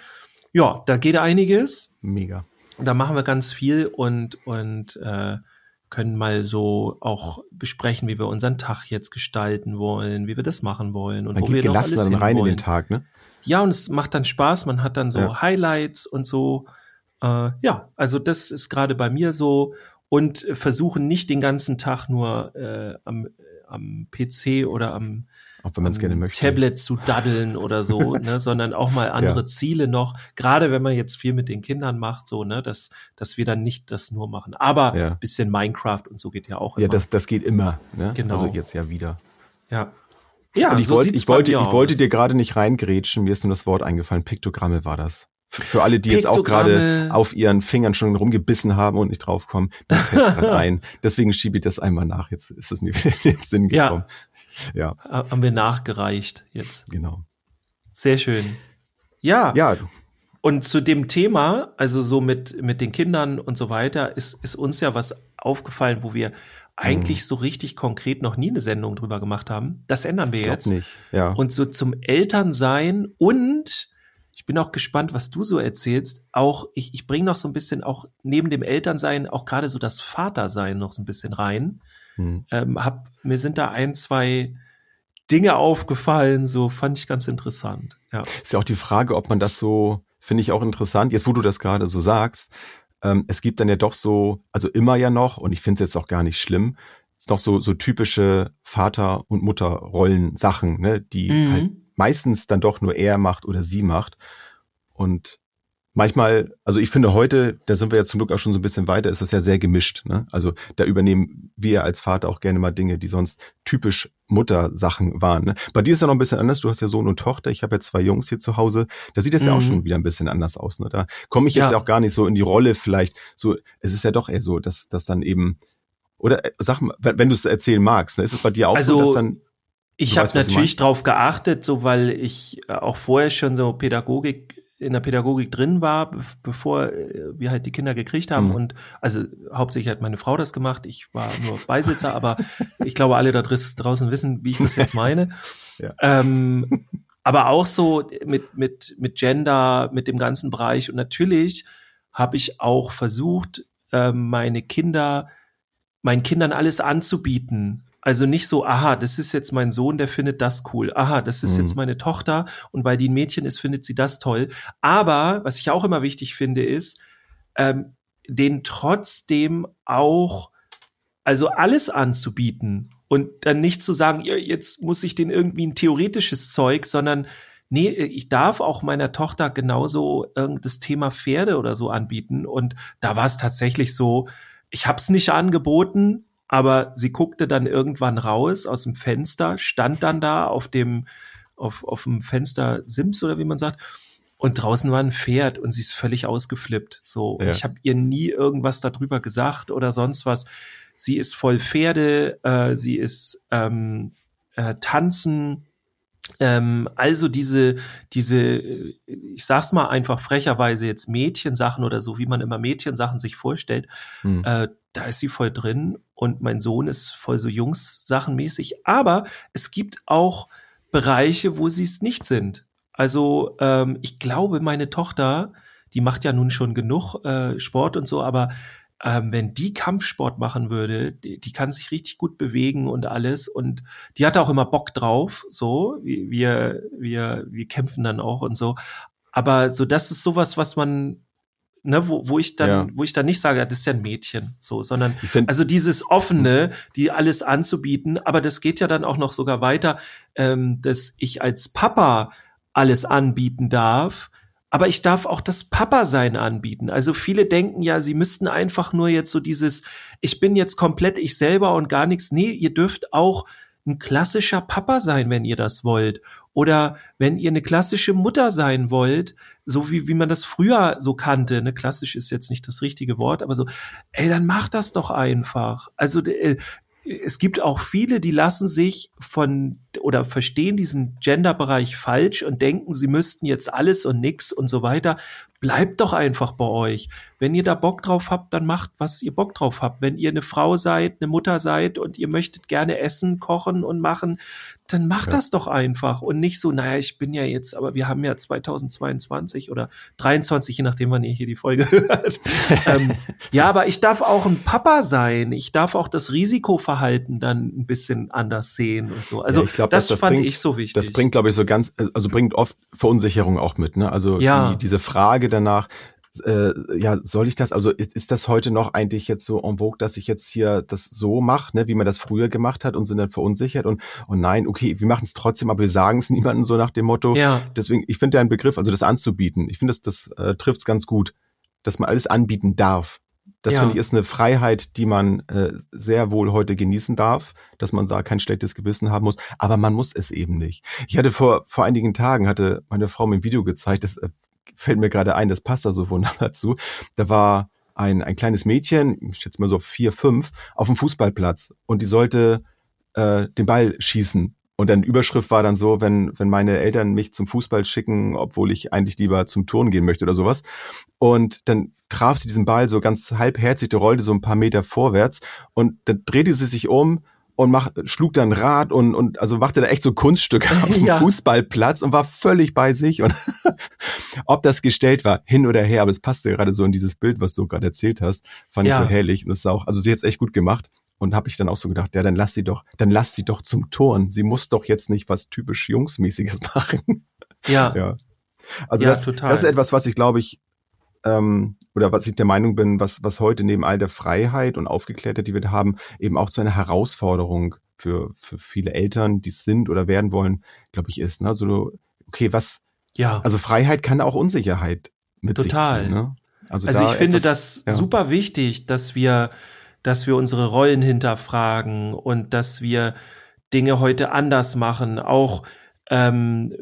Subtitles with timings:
[0.51, 1.97] ja, da geht einiges.
[2.01, 2.45] Mega.
[2.79, 5.37] Da machen wir ganz viel und, und äh,
[5.89, 10.63] können mal so auch besprechen, wie wir unseren Tag jetzt gestalten wollen, wie wir das
[10.63, 12.89] machen wollen und Man wo geht wir noch gelassen alles dann rein in den Tag,
[12.89, 13.03] ne?
[13.43, 14.65] Ja, und es macht dann Spaß.
[14.65, 15.41] Man hat dann so Ja.
[15.41, 16.65] Highlights und so.
[17.23, 19.73] Äh, ja, also das ist gerade bei mir so.
[20.09, 23.29] Und versuchen nicht den ganzen Tag nur äh, am,
[23.67, 25.25] am PC oder am,
[25.63, 26.39] Auch wenn man es gerne möchte.
[26.39, 29.45] Tablet zu daddeln oder so, ne, sondern auch mal andere Ja.
[29.47, 30.15] Ziele noch.
[30.35, 33.63] Gerade wenn man jetzt viel mit den Kindern macht, so, ne, dass, dass wir dann
[33.63, 34.53] nicht das nur machen.
[34.53, 35.09] Aber Ja.
[35.15, 36.91] bisschen Minecraft und so geht ja auch Ja, immer.
[36.91, 38.11] das, das geht immer, ne?
[38.13, 38.35] Genau.
[38.35, 39.17] Also jetzt ja wieder.
[39.71, 39.91] ja.
[40.55, 43.23] Ja, Und ich so wollte, ich wollte, bei mir ich wollte dir gerade nicht reingrätschen,
[43.23, 44.23] mir ist nur das Wort eingefallen.
[44.23, 45.27] Piktogramme war das.
[45.61, 46.69] Für, alle, die jetzt auch Piktogramme.
[46.71, 50.81] gerade auf ihren Fingern schon rumgebissen haben und nicht draufkommen, mir fällt's grad ein.
[51.03, 52.31] Deswegen schiebe ich das einmal nach.
[52.31, 53.83] Jetzt ist es mir wieder in den Sinn Ja.
[53.89, 54.03] gekommen.
[54.73, 56.89] Ja, Ha- haben wir nachgereicht jetzt.
[56.89, 57.23] genau.
[57.91, 58.43] Sehr schön.
[59.19, 59.77] Ja, Ja,
[60.41, 64.55] und zu dem Thema, also so mit, mit den Kindern und so weiter, ist, ist
[64.55, 66.31] uns ja was aufgefallen, wo wir
[66.75, 67.25] eigentlich Mhm.
[67.25, 69.83] so richtig konkret noch nie eine Sendung drüber gemacht haben.
[69.87, 70.65] Das ändern wir ich jetzt.
[70.67, 70.87] nicht.
[71.11, 71.29] Ja.
[71.33, 73.89] Und so zum Elternsein und
[74.35, 76.25] ich bin auch gespannt, was du so erzählst.
[76.31, 79.77] Auch ich, ich bringe noch so ein bisschen auch neben dem Elternsein auch gerade so
[79.79, 81.81] das Vatersein noch so ein bisschen rein.
[82.15, 82.45] Hm.
[82.51, 84.55] Ähm, hab, mir sind da ein, zwei
[85.31, 87.99] Dinge aufgefallen, so fand ich ganz interessant.
[88.11, 88.21] Ja.
[88.41, 91.33] Ist ja auch die Frage, ob man das so, finde ich auch interessant, jetzt wo
[91.33, 92.51] du das gerade so sagst,
[93.03, 95.89] ähm, es gibt dann ja doch so, also immer ja noch, und ich finde es
[95.91, 96.75] jetzt auch gar nicht schlimm,
[97.17, 101.51] ist noch so, so typische Vater- und Mutterrollen-Sachen, ne, die Mhm.
[101.51, 104.17] halt meistens dann doch nur er macht oder sie macht.
[104.93, 105.39] Und
[105.93, 108.63] manchmal, also ich finde heute, da sind wir ja zum Glück auch schon so ein
[108.63, 110.03] bisschen weiter, ist das ja sehr gemischt.
[110.05, 110.25] Ne?
[110.31, 115.45] Also da übernehmen wir als Vater auch gerne mal Dinge, die sonst typisch Muttersachen waren.
[115.45, 115.55] Ne?
[115.73, 116.59] Bei dir ist ja noch ein bisschen anders.
[116.61, 117.51] Du hast ja Sohn und Tochter.
[117.51, 118.87] Ich habe ja zwei Jungs hier zu Hause.
[119.13, 119.61] Da sieht es ja auch Mhm.
[119.61, 120.79] schon wieder ein bisschen anders aus.
[120.79, 120.89] Ne?
[120.89, 121.77] Da komme ich jetzt Ja.
[121.77, 123.15] auch gar nicht so in die Rolle vielleicht.
[123.35, 125.59] So, es ist ja doch eher so, dass dass dann eben
[126.17, 128.69] oder äh, sag mal, wenn, wenn du es erzählen magst, ne, ist es bei dir
[128.69, 129.41] auch Also, so, dass dann
[129.97, 134.91] Ich habe natürlich drauf geachtet, so weil ich äh, auch vorher schon so Pädagogik in
[134.93, 138.55] der Pädagogik drin war, be bevor äh, wir halt die Kinder gekriegt haben Mhm.
[138.55, 139.23] und also
[139.53, 140.85] hauptsächlich hat meine Frau das gemacht.
[140.85, 142.37] Ich war nur Beisitzer, aber
[142.83, 145.29] ich glaube alle da draußen wissen, wie ich das jetzt meine.
[145.79, 146.19] Ja.
[146.19, 146.85] Ähm,
[147.23, 151.65] aber auch so mit mit mit Gender, mit dem ganzen Bereich und natürlich
[152.11, 155.29] habe ich auch versucht, ähm, meine Kinder
[156.03, 157.81] meinen Kindern alles anzubieten.
[158.05, 160.91] Also nicht so, aha, das ist jetzt mein Sohn, der findet das cool.
[160.93, 161.59] Aha, das ist Mhm.
[161.59, 164.49] jetzt meine Tochter und weil die ein Mädchen ist, findet sie das toll.
[164.81, 166.99] Aber was ich auch immer wichtig finde, ist,
[167.57, 167.95] ähm,
[168.27, 170.51] den trotzdem auch,
[171.23, 175.75] also alles anzubieten und dann nicht zu sagen, ja, jetzt muss ich den irgendwie ein
[175.75, 177.27] theoretisches Zeug, sondern
[177.69, 182.45] nee, ich darf auch meiner Tochter genauso irgend das Thema Pferde oder so anbieten.
[182.45, 184.27] Und da war es tatsächlich so,
[184.69, 190.03] ich habe es nicht angeboten, aber sie guckte dann irgendwann raus aus dem Fenster, stand
[190.03, 191.07] dann da auf dem,
[191.55, 193.81] auf, auf dem Fenster Sims oder wie man sagt.
[194.37, 197.01] Und draußen war ein Pferd und sie ist völlig ausgeflippt.
[197.03, 197.51] So, und Ja.
[197.51, 200.45] ich habe ihr nie irgendwas darüber gesagt oder sonst was.
[200.95, 204.11] Sie ist voll Pferde, äh, sie ist ähm,
[204.55, 205.65] äh, tanzen,
[206.39, 207.77] ähm, also diese,
[208.13, 213.17] diese, äh, ich sag's mal einfach frecherweise jetzt Mädchensachen oder so, wie man immer Mädchensachen
[213.17, 213.87] sich vorstellt,
[214.21, 218.85] hm, äh, da ist sie voll drin und mein Sohn ist voll so Jungs-Sachenmäßig.
[218.85, 220.47] Aber es gibt auch
[220.91, 222.65] Bereiche, wo sie es nicht sind.
[222.93, 225.53] Also ähm, ich glaube, meine Tochter,
[225.93, 228.49] die macht ja nun schon genug äh, Sport und so, aber
[229.03, 233.47] ähm, wenn die Kampfsport machen würde, die, die kann sich richtig gut bewegen und alles
[233.47, 233.83] und
[234.17, 238.55] die hat auch immer Bock drauf, so wir wir wir, wir kämpfen dann auch und
[238.55, 238.75] so.
[239.31, 241.25] Aber so das ist sowas, was man
[241.83, 242.87] ne, wo, wo ich dann, Ja.
[242.93, 245.63] wo ich dann nicht sage, das ist ja ein Mädchen, so, sondern ich finde, also
[245.63, 249.97] dieses offene, die alles anzubieten, aber das geht ja dann auch noch sogar weiter,
[250.35, 252.31] ähm, dass ich als Papa
[252.73, 254.31] alles anbieten darf,
[254.69, 256.89] aber ich darf auch das Papa-Sein anbieten.
[256.89, 259.83] Also viele denken ja, sie müssten einfach nur jetzt so dieses,
[260.19, 262.31] ich bin jetzt komplett ich selber und gar nichts.
[262.31, 263.45] Nee, ihr dürft auch
[263.85, 266.21] ein klassischer Papa sein, wenn ihr das wollt.
[266.53, 271.15] Oder wenn ihr eine klassische Mutter sein wollt, so wie, wie man das früher so
[271.15, 273.65] kannte, ne, klassisch ist jetzt nicht das richtige Wort, aber so,
[274.11, 275.87] ey, dann macht das doch einfach.
[275.95, 276.57] Also äh,
[277.05, 282.93] es gibt auch viele, die lassen sich von oder verstehen diesen Genderbereich falsch und denken,
[282.93, 285.17] sie müssten jetzt alles und nix und so weiter.
[285.59, 287.09] bleibt doch einfach bei euch.
[287.39, 290.01] Wenn ihr da Bock drauf habt, dann macht, was ihr Bock drauf habt.
[290.01, 293.99] Wenn ihr eine Frau seid, eine Mutter seid und ihr möchtet gerne essen, kochen und
[293.99, 294.39] machen,
[294.87, 295.33] dann macht ja.
[295.33, 298.35] das doch einfach und nicht so, naja, ich bin ja jetzt, aber wir haben ja
[298.35, 302.39] 2022 oder 23, je nachdem, wann ihr hier die Folge hört.
[302.85, 303.11] ähm,
[303.51, 305.51] ja, aber ich darf auch ein Papa sein.
[305.51, 309.41] Ich darf auch das Risikoverhalten dann ein bisschen anders sehen und so.
[309.41, 310.93] Also ja, glaub, das, das, fand bringt, ich so wichtig.
[310.93, 313.97] Das bringt, glaube ich, so ganz, also bringt oft Verunsicherung auch mit.
[313.97, 314.11] Ne?
[314.11, 314.71] Also ja.
[314.71, 315.87] die, diese Frage danach,
[316.41, 319.77] äh, ja, soll ich das, also ist, ist das heute noch eigentlich jetzt so en
[319.77, 322.95] vogue, dass ich jetzt hier das so mache, ne, wie man das früher gemacht hat
[322.95, 326.19] und sind dann verunsichert und, und nein, okay, wir machen es trotzdem, aber wir sagen
[326.19, 327.35] es niemandem so nach dem Motto.
[327.35, 327.61] Ja.
[327.75, 330.79] Deswegen, ich finde ja einen Begriff, also das anzubieten, ich finde, das, das äh, trifft
[330.79, 331.33] es ganz gut,
[331.83, 333.19] dass man alles anbieten darf.
[333.61, 333.79] Das ja.
[333.79, 338.07] finde ich ist eine Freiheit, die man äh, sehr wohl heute genießen darf, dass man
[338.07, 340.83] da kein schlechtes Gewissen haben muss, aber man muss es eben nicht.
[341.07, 344.29] Ich hatte vor vor einigen Tagen hatte meine Frau mir ein Video gezeigt, das äh,
[344.75, 346.75] fällt mir gerade ein, das passt da so wunderbar zu.
[347.15, 351.73] Da war ein, ein kleines Mädchen, ich schätze mal so vier, fünf, auf dem Fußballplatz
[351.85, 352.63] und die sollte
[353.13, 354.55] äh, den Ball schießen.
[354.75, 358.71] Und dann Überschrift war dann so, wenn, wenn meine Eltern mich zum Fußball schicken, obwohl
[358.71, 360.63] ich eigentlich lieber zum Turn gehen möchte oder sowas.
[361.19, 364.83] Und dann traf sie diesen Ball so ganz halbherzig, der rollte so ein paar Meter
[364.83, 365.41] vorwärts
[365.73, 367.21] und dann drehte sie sich um
[367.55, 371.05] und mach, schlug dann Rad und, und also machte da echt so Kunststücke auf dem
[371.05, 371.19] ja.
[371.19, 373.21] Fußballplatz und war völlig bei sich.
[373.21, 373.33] Und
[374.45, 377.39] ob das gestellt war, hin oder her, aber es passte gerade so in dieses Bild,
[377.39, 378.97] was du gerade erzählt hast, fand ja.
[378.97, 379.45] ich so herrlich.
[379.45, 380.89] Und das ist auch, also sie hat es echt gut gemacht.
[381.19, 383.45] Und habe ich dann auch so gedacht, ja, dann lass sie doch, dann lass sie
[383.45, 384.29] doch zum Turn.
[384.29, 387.27] Sie muss doch jetzt nicht was typisch Jungsmäßiges machen.
[387.67, 387.95] Ja.
[387.95, 388.17] ja.
[388.89, 389.51] Also ja, das, total.
[389.51, 390.59] das ist etwas, was ich glaube ich
[391.23, 394.87] ähm, oder was ich der Meinung bin, was, was heute neben all der Freiheit und
[394.87, 399.63] Aufgeklärtheit, die wir haben, eben auch zu einer Herausforderung für, für viele Eltern, die es
[399.63, 401.41] sind oder werden wollen, glaube ich, ist.
[401.41, 401.49] Ne?
[401.49, 401.91] Also,
[402.27, 402.81] okay, was,
[403.13, 403.39] ja.
[403.41, 405.11] also Freiheit kann auch Unsicherheit
[405.41, 405.99] mit Total.
[405.99, 406.13] sich ziehen.
[406.13, 406.35] Ne?
[406.69, 407.93] Also, also ich finde das ja.
[407.93, 409.51] super wichtig, dass wir,
[410.01, 413.15] dass wir unsere Rollen hinterfragen und dass wir
[413.73, 415.63] Dinge heute anders machen, auch
[416.09, 416.73] ähm,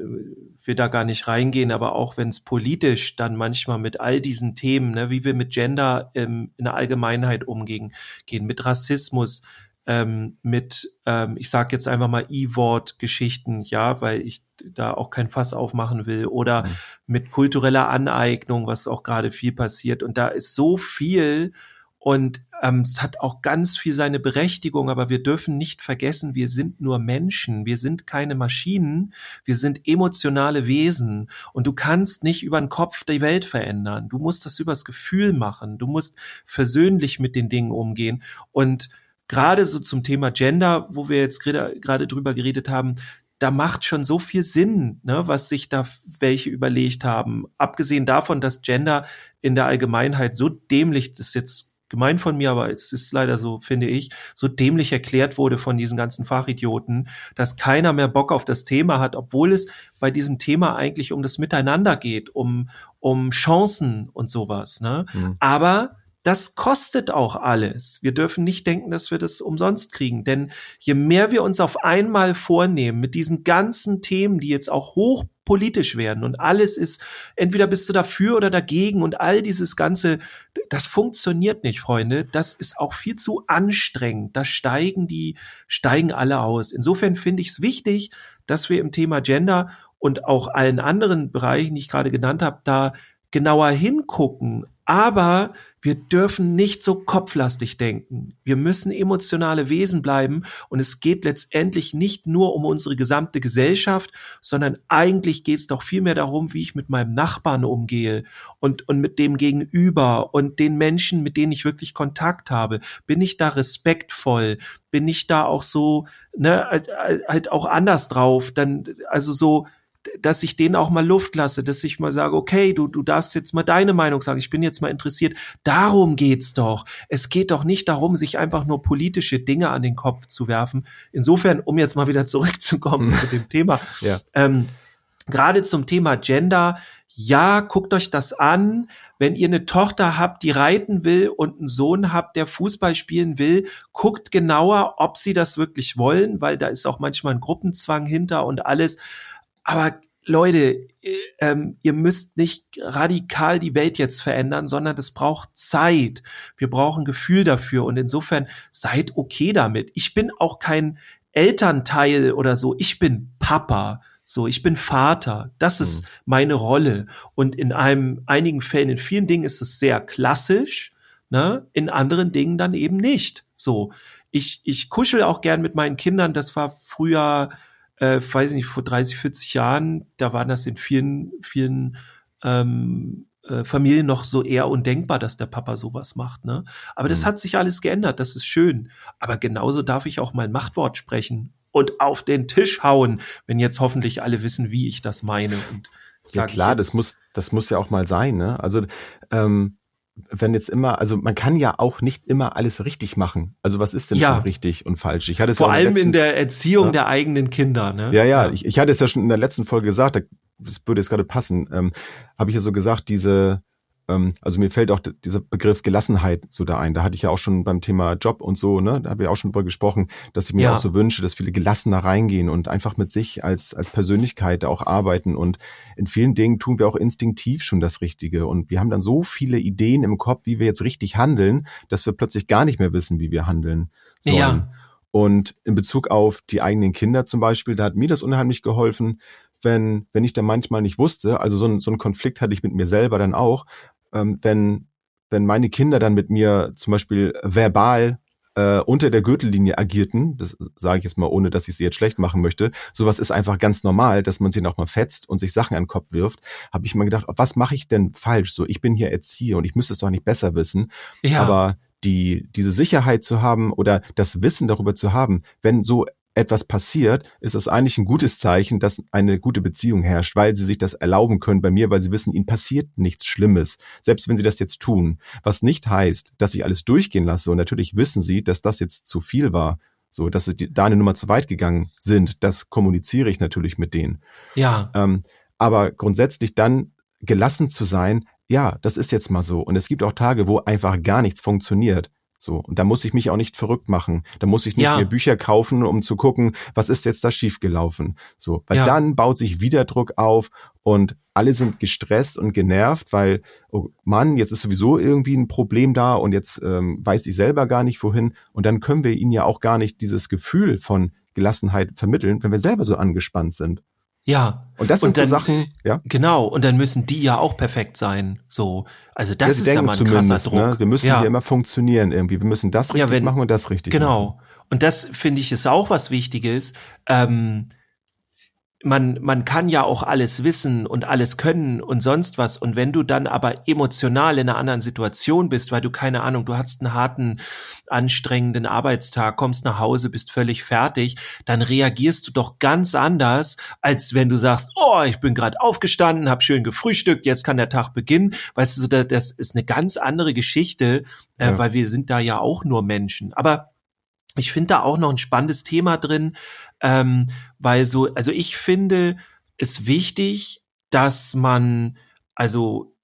[0.67, 4.55] will da gar nicht reingehen, aber auch wenn es politisch dann manchmal mit all diesen
[4.55, 7.93] Themen, ne, wie wir mit Gender ähm, in der Allgemeinheit umgehen,
[8.25, 9.43] gehen, mit Rassismus,
[9.87, 15.29] ähm, mit, ähm, ich sage jetzt einfach mal E-Wort-Geschichten, ja, weil ich da auch kein
[15.29, 16.69] Fass aufmachen will, oder mhm.
[17.07, 20.03] mit kultureller Aneignung, was auch gerade viel passiert.
[20.03, 21.53] Und da ist so viel
[21.97, 26.47] und ähm, es hat auch ganz viel seine Berechtigung, aber wir dürfen nicht vergessen, wir
[26.47, 29.13] sind nur Menschen, wir sind keine Maschinen,
[29.43, 31.29] wir sind emotionale Wesen.
[31.53, 34.09] Und du kannst nicht über den Kopf die Welt verändern.
[34.09, 38.21] Du musst das übers Gefühl machen, du musst versöhnlich mit den Dingen umgehen.
[38.51, 38.89] Und
[39.27, 42.95] gerade so zum Thema Gender, wo wir jetzt gerade drüber geredet haben,
[43.39, 45.87] da macht schon so viel Sinn, ne, was sich da
[46.19, 47.45] welche überlegt haben.
[47.57, 49.07] Abgesehen davon, dass Gender
[49.41, 53.59] in der Allgemeinheit so dämlich, das jetzt gemein von mir, aber es ist leider so,
[53.59, 58.45] finde ich, so dämlich erklärt wurde von diesen ganzen Fachidioten, dass keiner mehr Bock auf
[58.45, 59.67] das Thema hat, obwohl es
[59.99, 62.69] bei diesem Thema eigentlich um das Miteinander geht, um,
[62.99, 64.81] um Chancen und sowas.
[64.81, 65.05] Ne?
[65.13, 65.35] Mhm.
[65.39, 67.97] Aber das kostet auch alles.
[68.01, 71.83] Wir dürfen nicht denken, dass wir das umsonst kriegen, denn je mehr wir uns auf
[71.83, 77.03] einmal vornehmen mit diesen ganzen Themen, die jetzt auch hochpolitisch werden und alles ist,
[77.35, 80.19] entweder bist du dafür oder dagegen und all dieses Ganze,
[80.69, 82.25] das funktioniert nicht, Freunde.
[82.25, 84.37] Das ist auch viel zu anstrengend.
[84.37, 86.71] Da steigen die, steigen alle aus.
[86.71, 88.11] Insofern finde ich es wichtig,
[88.45, 92.61] dass wir im Thema Gender und auch allen anderen Bereichen, die ich gerade genannt habe,
[92.63, 92.93] da
[93.31, 94.65] genauer hingucken.
[94.91, 98.35] Aber wir dürfen nicht so kopflastig denken.
[98.43, 104.11] Wir müssen emotionale Wesen bleiben und es geht letztendlich nicht nur um unsere gesamte Gesellschaft,
[104.41, 108.25] sondern eigentlich geht es doch vielmehr darum, wie ich mit meinem Nachbarn umgehe
[108.59, 112.81] und, und mit dem Gegenüber und den Menschen, mit denen ich wirklich Kontakt habe.
[113.07, 114.57] Bin ich da respektvoll?
[114.89, 116.05] Bin ich da auch so,
[116.37, 116.89] ne, halt,
[117.29, 118.51] halt auch anders drauf?
[118.51, 119.67] Dann, also so,
[120.19, 123.35] dass ich denen auch mal Luft lasse, dass ich mal sage, okay, du, du darfst
[123.35, 125.35] jetzt mal deine Meinung sagen, ich bin jetzt mal interessiert.
[125.63, 126.85] Darum geht's doch.
[127.07, 130.87] Es geht doch nicht darum, sich einfach nur politische Dinge an den Kopf zu werfen.
[131.11, 134.19] Insofern, um jetzt mal wieder zurückzukommen zu dem Thema, ja.
[134.33, 134.67] ähm,
[135.27, 136.79] gerade zum Thema Gender,
[137.13, 138.89] ja, guckt euch das an.
[139.19, 143.37] Wenn ihr eine Tochter habt, die reiten will und einen Sohn habt, der Fußball spielen
[143.37, 148.05] will, guckt genauer, ob sie das wirklich wollen, weil da ist auch manchmal ein Gruppenzwang
[148.05, 148.97] hinter und alles.
[149.71, 155.49] Aber Leute, äh, ähm, ihr müsst nicht radikal die Welt jetzt verändern, sondern das braucht
[155.53, 156.23] Zeit.
[156.57, 159.89] Wir brauchen Gefühl dafür und insofern seid okay damit.
[159.95, 160.99] Ich bin auch kein
[161.31, 162.75] Elternteil oder so.
[162.79, 164.01] Ich bin Papa.
[164.25, 165.51] So, ich bin Vater.
[165.57, 166.07] Das ist mhm.
[166.25, 167.05] meine Rolle.
[167.33, 170.93] Und in einem, einigen Fällen, in vielen Dingen ist es sehr klassisch,
[171.29, 171.67] ne?
[171.71, 173.45] In anderen Dingen dann eben nicht.
[173.55, 173.93] So.
[174.31, 176.33] Ich, ich kuschel auch gern mit meinen Kindern.
[176.33, 177.49] Das war früher,
[178.01, 181.97] äh, weiß ich nicht, vor 30, 40 Jahren, da war das in vielen, vielen
[182.43, 186.43] ähm, äh, Familien noch so eher undenkbar, dass der Papa sowas macht.
[186.43, 186.65] Ne?
[186.95, 187.11] Aber mhm.
[187.11, 188.89] das hat sich alles geändert, das ist schön.
[189.19, 193.79] Aber genauso darf ich auch mein Machtwort sprechen und auf den Tisch hauen, wenn jetzt
[193.79, 195.55] hoffentlich alle wissen, wie ich das meine.
[195.71, 195.89] Und
[196.33, 198.35] ja klar, das muss, das muss ja auch mal sein.
[198.35, 198.59] Ne?
[198.59, 198.83] Also
[199.29, 199.77] ähm,
[200.15, 203.55] wenn jetzt immer, also man kann ja auch nicht immer alles richtig machen.
[203.61, 204.35] Also was ist denn ja.
[204.35, 205.29] schon richtig und falsch?
[205.29, 206.91] Ich hatte es vor allem letzten, in der Erziehung ja.
[206.91, 207.93] der eigenen Kinder.
[207.93, 208.11] Ne?
[208.13, 208.51] Ja, ja, ja.
[208.51, 210.21] Ich, ich hatte es ja schon in der letzten Folge gesagt.
[210.59, 211.69] Das würde jetzt gerade passen.
[211.71, 211.91] Ähm,
[212.37, 213.63] Habe ich ja so gesagt, diese
[214.11, 216.93] ähm, also mir fällt auch dieser Begriff Gelassenheit so da ein.
[216.93, 219.29] Da hatte ich ja auch schon beim Thema Job und so, ne, da habe ich
[219.29, 220.73] auch schon drüber gesprochen, dass ich mir ja.
[220.73, 224.85] auch so wünsche, dass viele gelassener reingehen und einfach mit sich als, als Persönlichkeit auch
[224.85, 225.35] arbeiten.
[225.35, 225.57] Und
[225.95, 228.47] in vielen Dingen tun wir auch instinktiv schon das Richtige.
[228.47, 232.05] Und wir haben dann so viele Ideen im Kopf, wie wir jetzt richtig handeln, dass
[232.05, 233.89] wir plötzlich gar nicht mehr wissen, wie wir handeln
[234.19, 234.35] sollen.
[234.35, 234.71] Ja.
[235.11, 239.19] Und in Bezug auf die eigenen Kinder zum Beispiel, da hat mir das unheimlich geholfen,
[239.63, 242.63] wenn, wenn ich dann manchmal nicht wusste, also so ein, so ein Konflikt hatte ich
[242.63, 243.65] mit mir selber dann auch,
[244.13, 244.87] ähm, wenn,
[245.29, 248.19] wenn meine Kinder dann mit mir zum Beispiel verbal
[248.55, 251.95] äh, unter der Gürtellinie agierten, das sage ich jetzt mal, ohne dass ich sie jetzt
[251.95, 255.37] schlecht machen möchte, sowas ist einfach ganz normal, dass man sie noch mal fetzt und
[255.37, 256.41] sich Sachen an den Kopf wirft,
[256.71, 258.53] habe ich mal gedacht, was mache ich denn falsch?
[258.53, 260.91] So, ich bin hier Erzieher und ich müsste es doch nicht besser wissen.
[261.23, 261.41] Ja.
[261.41, 266.63] Aber die, diese Sicherheit zu haben oder das Wissen darüber zu haben, wenn so etwas
[266.63, 270.77] passiert, ist es eigentlich ein gutes Zeichen, dass eine gute Beziehung herrscht, weil sie sich
[270.77, 274.43] das erlauben können bei mir, weil sie wissen, ihnen passiert nichts Schlimmes, selbst wenn sie
[274.43, 275.19] das jetzt tun.
[275.43, 277.51] Was nicht heißt, dass ich alles durchgehen lasse.
[277.51, 279.79] Und natürlich wissen sie, dass das jetzt zu viel war.
[280.09, 282.43] So, dass sie da eine Nummer zu weit gegangen sind.
[282.43, 284.21] Das kommuniziere ich natürlich mit denen.
[284.55, 284.91] Ja.
[284.93, 285.21] Ähm,
[285.57, 289.61] aber grundsätzlich dann gelassen zu sein, ja, das ist jetzt mal so.
[289.61, 292.11] Und es gibt auch Tage, wo einfach gar nichts funktioniert.
[292.41, 292.57] So.
[292.57, 294.23] Und da muss ich mich auch nicht verrückt machen.
[294.39, 294.97] Da muss ich nicht ja.
[294.97, 298.17] mehr Bücher kaufen, um zu gucken, was ist jetzt da schiefgelaufen.
[298.37, 298.63] So.
[298.65, 298.85] Weil ja.
[298.85, 300.49] dann baut sich wieder Druck auf
[300.81, 305.93] und alle sind gestresst und genervt, weil, oh Mann, jetzt ist sowieso irgendwie ein Problem
[305.93, 308.33] da und jetzt ähm, weiß ich selber gar nicht wohin.
[308.53, 312.51] Und dann können wir ihnen ja auch gar nicht dieses Gefühl von Gelassenheit vermitteln, wenn
[312.51, 313.83] wir selber so angespannt sind.
[314.23, 314.67] Ja.
[314.77, 316.01] Und das sind und dann, so Sachen, ja.
[316.05, 318.39] Genau, und dann müssen die ja auch perfekt sein.
[318.47, 318.85] So.
[319.13, 320.53] Also das ja, ist ja mal ein krasser Druck.
[320.53, 320.79] Ne?
[320.79, 321.19] Wir müssen ja.
[321.19, 322.39] hier immer funktionieren irgendwie.
[322.39, 324.07] Wir müssen das richtig ja, wenn, machen und das richtig genau.
[324.07, 324.37] machen.
[324.37, 324.47] Genau.
[324.69, 326.73] Und das finde ich ist auch was Wichtiges.
[327.07, 327.67] Ähm,
[328.83, 332.57] man, man kann ja auch alles wissen und alles können und sonst was.
[332.57, 336.45] Und wenn du dann aber emotional in einer anderen Situation bist, weil du keine Ahnung,
[336.45, 337.39] du hast einen harten,
[337.87, 341.15] anstrengenden Arbeitstag, kommst nach Hause, bist völlig fertig,
[341.45, 346.29] dann reagierst du doch ganz anders, als wenn du sagst, oh, ich bin gerade aufgestanden,
[346.29, 348.35] hab schön gefrühstückt, jetzt kann der Tag beginnen.
[348.55, 351.03] Weißt du, das ist eine ganz andere Geschichte,
[351.37, 351.57] äh, ja.
[351.57, 353.33] weil wir sind da ja auch nur Menschen.
[353.33, 353.71] Aber
[354.37, 356.37] ich finde da auch noch ein spannendes Thema drin,
[356.81, 357.27] ähm,
[357.59, 359.17] weil so, also ich finde
[359.57, 361.97] es wichtig, dass man,
[362.35, 362.95] also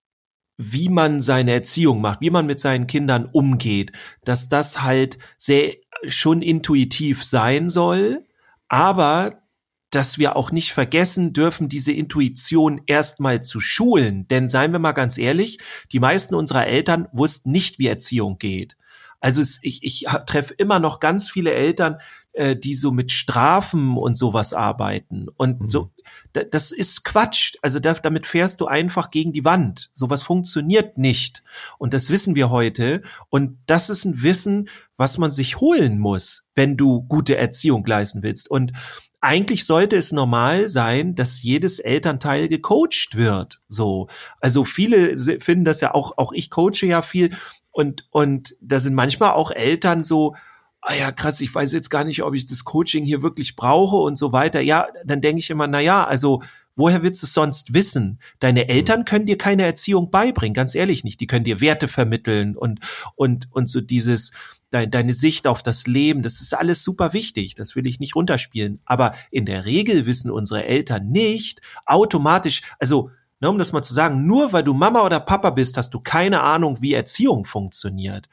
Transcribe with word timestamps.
wie 0.57 0.89
man 0.89 1.21
seine 1.21 1.51
Erziehung 1.51 2.01
macht, 2.01 2.21
wie 2.21 2.31
man 2.31 2.47
mit 2.47 2.59
seinen 2.59 2.87
Kindern 2.87 3.25
umgeht, 3.25 3.91
dass 4.23 4.49
das 4.49 4.81
halt 4.81 5.17
sehr 5.37 5.75
schon 6.05 6.41
intuitiv 6.41 7.23
sein 7.23 7.69
soll, 7.69 8.25
aber 8.67 9.31
dass 9.89 10.17
wir 10.17 10.35
auch 10.35 10.51
nicht 10.51 10.73
vergessen 10.73 11.31
dürfen, 11.31 11.69
diese 11.69 11.93
Intuition 11.93 12.81
erstmal 12.87 13.41
zu 13.41 13.59
schulen. 13.59 14.27
Denn 14.27 14.49
seien 14.49 14.73
wir 14.73 14.79
mal 14.79 14.91
ganz 14.91 15.17
ehrlich, 15.17 15.59
die 15.91 15.99
meisten 15.99 16.35
unserer 16.35 16.67
Eltern 16.67 17.07
wussten 17.13 17.51
nicht, 17.51 17.79
wie 17.79 17.87
Erziehung 17.87 18.37
geht. 18.37 18.75
Also 19.19 19.41
es, 19.41 19.59
ich, 19.61 19.83
ich 19.83 20.05
treffe 20.25 20.53
immer 20.55 20.79
noch 20.79 20.99
ganz 20.99 21.29
viele 21.29 21.53
Eltern, 21.53 21.97
äh, 22.37 22.55
die 22.55 22.75
so 22.75 22.91
mit 22.91 23.11
Strafen 23.11 23.97
und 23.97 24.15
sowas 24.15 24.53
arbeiten. 24.53 25.27
Und 25.37 25.61
mhm. 25.61 25.69
so, 25.69 25.91
das 26.33 26.71
ist 26.71 27.03
Quatsch. 27.03 27.55
Also 27.61 27.79
da, 27.79 27.95
damit 27.95 28.27
fährst 28.27 28.61
du 28.61 28.67
einfach 28.67 29.09
gegen 29.09 29.31
die 29.31 29.43
Wand. 29.43 29.89
Sowas 29.91 30.21
funktioniert 30.21 30.97
nicht. 30.97 31.43
Und 31.79 31.93
das 31.93 32.11
wissen 32.11 32.35
wir 32.35 32.49
heute. 32.49 33.01
Und 33.29 33.57
das 33.65 33.89
ist 33.89 34.05
ein 34.05 34.21
Wissen, 34.21 34.69
was 34.97 35.17
man 35.17 35.31
sich 35.31 35.59
holen 35.59 35.99
muss, 35.99 36.47
wenn 36.53 36.77
du 36.77 37.01
gute 37.03 37.37
Erziehung 37.37 37.85
leisten 37.85 38.21
willst. 38.21 38.49
Und 38.51 38.71
eigentlich 39.19 39.65
sollte 39.65 39.97
es 39.97 40.11
normal 40.11 40.69
sein, 40.69 41.15
dass 41.15 41.41
jedes 41.41 41.79
Elternteil 41.79 42.49
gecoacht 42.49 43.15
wird. 43.15 43.61
So. 43.67 44.07
Also 44.39 44.63
viele 44.63 45.17
finden 45.39 45.65
das 45.65 45.81
ja 45.81 45.95
auch, 45.95 46.17
auch 46.17 46.33
ich 46.33 46.51
coache 46.51 46.85
ja 46.85 47.01
viel. 47.01 47.35
Und, 47.71 48.07
und 48.11 48.55
da 48.61 48.79
sind 48.79 48.93
manchmal 48.93 49.31
auch 49.31 49.49
Eltern 49.49 50.03
so, 50.03 50.35
ah 50.81 50.93
ja, 50.93 51.11
krass, 51.11 51.41
ich 51.41 51.53
weiß 51.53 51.73
jetzt 51.73 51.89
gar 51.89 52.03
nicht, 52.03 52.23
ob 52.23 52.33
ich 52.33 52.45
das 52.45 52.63
Coaching 52.63 53.05
hier 53.05 53.21
wirklich 53.21 53.55
brauche 53.55 53.97
und 53.97 54.17
so 54.17 54.31
weiter. 54.31 54.61
Ja, 54.61 54.87
dann 55.05 55.21
denke 55.21 55.39
ich 55.39 55.49
immer, 55.49 55.67
na 55.67 55.79
ja, 55.79 56.05
also 56.05 56.41
woher 56.75 57.03
willst 57.03 57.23
du 57.23 57.25
es 57.25 57.33
sonst 57.33 57.73
wissen? 57.73 58.19
Deine 58.39 58.63
mhm. 58.63 58.69
Eltern 58.69 59.05
können 59.05 59.25
dir 59.25 59.37
keine 59.37 59.65
Erziehung 59.65 60.11
beibringen, 60.11 60.53
ganz 60.53 60.75
ehrlich 60.75 61.03
nicht. 61.03 61.19
Die 61.19 61.27
können 61.27 61.43
dir 61.43 61.59
Werte 61.59 61.87
vermitteln 61.87 62.55
und, 62.55 62.79
und, 63.15 63.47
und 63.51 63.67
so 63.67 63.81
dieses, 63.81 64.31
dein, 64.69 64.91
deine 64.91 65.13
Sicht 65.13 65.47
auf 65.47 65.63
das 65.63 65.87
Leben, 65.87 66.21
das 66.21 66.39
ist 66.39 66.53
alles 66.53 66.83
super 66.83 67.13
wichtig. 67.13 67.55
Das 67.55 67.75
will 67.75 67.87
ich 67.87 67.99
nicht 67.99 68.15
runterspielen. 68.15 68.79
Aber 68.85 69.13
in 69.31 69.45
der 69.45 69.65
Regel 69.65 70.05
wissen 70.05 70.31
unsere 70.31 70.65
Eltern 70.65 71.09
nicht 71.09 71.61
automatisch, 71.85 72.61
also 72.79 73.09
Ne, 73.39 73.51
um 73.51 73.59
das 73.59 73.71
mal 73.71 73.83
zu 73.83 73.93
sagen, 73.93 74.25
nur 74.25 74.51
weil 74.51 74.63
du 74.63 74.73
Mama 74.73 75.05
oder 75.05 75.19
Papa 75.19 75.51
bist, 75.51 75.77
hast 75.77 75.93
du 75.93 75.99
keine 75.99 76.41
Ahnung, 76.41 76.81
wie 76.81 76.93
Erziehung 76.93 77.45
funktioniert. 77.45 78.27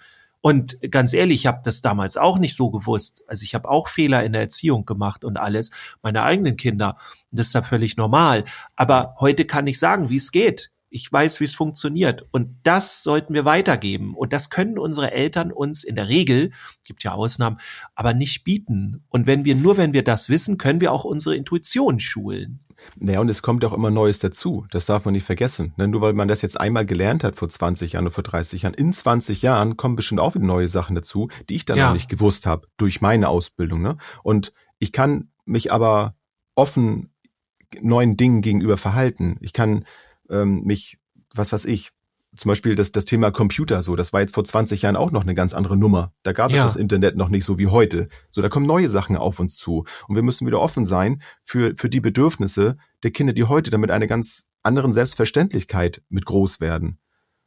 Und 0.46 0.76
ganz 0.90 1.14
ehrlich, 1.14 1.40
ich 1.40 1.46
habe 1.46 1.62
das 1.64 1.80
damals 1.80 2.18
auch 2.18 2.38
nicht 2.38 2.54
so 2.54 2.70
gewusst. 2.70 3.24
Also 3.26 3.44
ich 3.44 3.54
habe 3.54 3.66
auch 3.66 3.88
Fehler 3.88 4.24
in 4.24 4.34
der 4.34 4.42
Erziehung 4.42 4.84
gemacht 4.84 5.24
und 5.24 5.38
alles, 5.38 5.70
meine 6.02 6.22
eigenen 6.22 6.58
Kinder. 6.58 6.98
Das 7.30 7.46
ist 7.46 7.54
ja 7.54 7.62
völlig 7.62 7.96
normal. 7.96 8.44
Aber 8.76 9.14
heute 9.20 9.46
kann 9.46 9.66
ich 9.66 9.78
sagen, 9.78 10.10
wie 10.10 10.16
es 10.16 10.32
geht. 10.32 10.70
ich 10.94 11.10
weiß, 11.10 11.40
wie 11.40 11.44
es 11.44 11.56
funktioniert. 11.56 12.24
Und 12.30 12.56
das 12.62 13.02
sollten 13.02 13.34
wir 13.34 13.44
weitergeben. 13.44 14.14
Und 14.14 14.32
das 14.32 14.48
können 14.48 14.78
unsere 14.78 15.10
Eltern 15.10 15.50
uns 15.50 15.82
in 15.82 15.96
der 15.96 16.06
Regel, 16.06 16.52
gibt 16.84 17.02
ja 17.02 17.10
Ausnahmen, 17.10 17.58
aber 17.96 18.14
nicht 18.14 18.44
bieten. 18.44 19.02
Und 19.08 19.26
wenn 19.26 19.44
wir, 19.44 19.56
nur 19.56 19.76
wenn 19.76 19.92
wir 19.92 20.04
das 20.04 20.28
wissen, 20.28 20.56
können 20.56 20.80
wir 20.80 20.92
auch 20.92 21.02
unsere 21.02 21.34
Intuition 21.34 21.98
schulen. 21.98 22.60
Naja, 22.96 23.20
und 23.20 23.28
es 23.28 23.42
kommt 23.42 23.64
auch 23.64 23.72
immer 23.72 23.90
Neues 23.90 24.18
dazu. 24.18 24.66
Das 24.70 24.86
darf 24.86 25.04
man 25.04 25.12
nicht 25.12 25.24
vergessen. 25.24 25.74
Ne? 25.76 25.88
Nur 25.88 26.00
weil 26.00 26.12
man 26.12 26.28
das 26.28 26.42
jetzt 26.42 26.58
einmal 26.58 26.86
gelernt 26.86 27.24
hat 27.24 27.36
vor 27.36 27.48
20 27.48 27.92
Jahren 27.92 28.06
oder 28.06 28.14
vor 28.14 28.24
30 28.24 28.62
Jahren. 28.62 28.74
In 28.74 28.92
20 28.92 29.42
Jahren 29.42 29.76
kommen 29.76 29.96
bestimmt 29.96 30.20
auch 30.20 30.34
wieder 30.34 30.44
neue 30.44 30.68
Sachen 30.68 30.94
dazu, 30.94 31.28
die 31.48 31.56
ich 31.56 31.64
dann 31.64 31.78
ja. 31.78 31.86
noch 31.86 31.94
nicht 31.94 32.08
gewusst 32.08 32.46
habe 32.46 32.68
durch 32.76 33.00
meine 33.00 33.28
Ausbildung. 33.28 33.82
Ne? 33.82 33.96
Und 34.22 34.52
ich 34.78 34.92
kann 34.92 35.30
mich 35.44 35.72
aber 35.72 36.14
offen 36.54 37.10
neuen 37.80 38.16
Dingen 38.16 38.40
gegenüber 38.42 38.76
verhalten. 38.76 39.36
Ich 39.40 39.52
kann 39.52 39.84
ähm, 40.30 40.62
mich, 40.64 40.98
was 41.34 41.52
weiß 41.52 41.64
ich, 41.64 41.90
zum 42.36 42.48
Beispiel 42.48 42.74
das, 42.74 42.92
das 42.92 43.04
Thema 43.04 43.30
Computer 43.30 43.82
so, 43.82 43.96
das 43.96 44.12
war 44.12 44.20
jetzt 44.20 44.34
vor 44.34 44.44
20 44.44 44.82
Jahren 44.82 44.96
auch 44.96 45.10
noch 45.10 45.22
eine 45.22 45.34
ganz 45.34 45.54
andere 45.54 45.76
Nummer. 45.76 46.12
Da 46.22 46.32
gab 46.32 46.50
ja. 46.50 46.58
es 46.58 46.74
das 46.74 46.76
Internet 46.76 47.16
noch 47.16 47.28
nicht 47.28 47.44
so 47.44 47.58
wie 47.58 47.68
heute. 47.68 48.08
So, 48.30 48.42
da 48.42 48.48
kommen 48.48 48.66
neue 48.66 48.90
Sachen 48.90 49.16
auf 49.16 49.40
uns 49.40 49.56
zu. 49.56 49.84
Und 50.08 50.16
wir 50.16 50.22
müssen 50.22 50.46
wieder 50.46 50.60
offen 50.60 50.86
sein 50.86 51.22
für, 51.42 51.74
für 51.76 51.88
die 51.88 52.00
Bedürfnisse 52.00 52.76
der 53.02 53.10
Kinder, 53.10 53.32
die 53.32 53.44
heute 53.44 53.70
damit 53.70 53.90
einer 53.90 54.06
ganz 54.06 54.46
anderen 54.62 54.92
Selbstverständlichkeit 54.92 56.02
mit 56.08 56.24
groß 56.24 56.60
werden. 56.60 56.98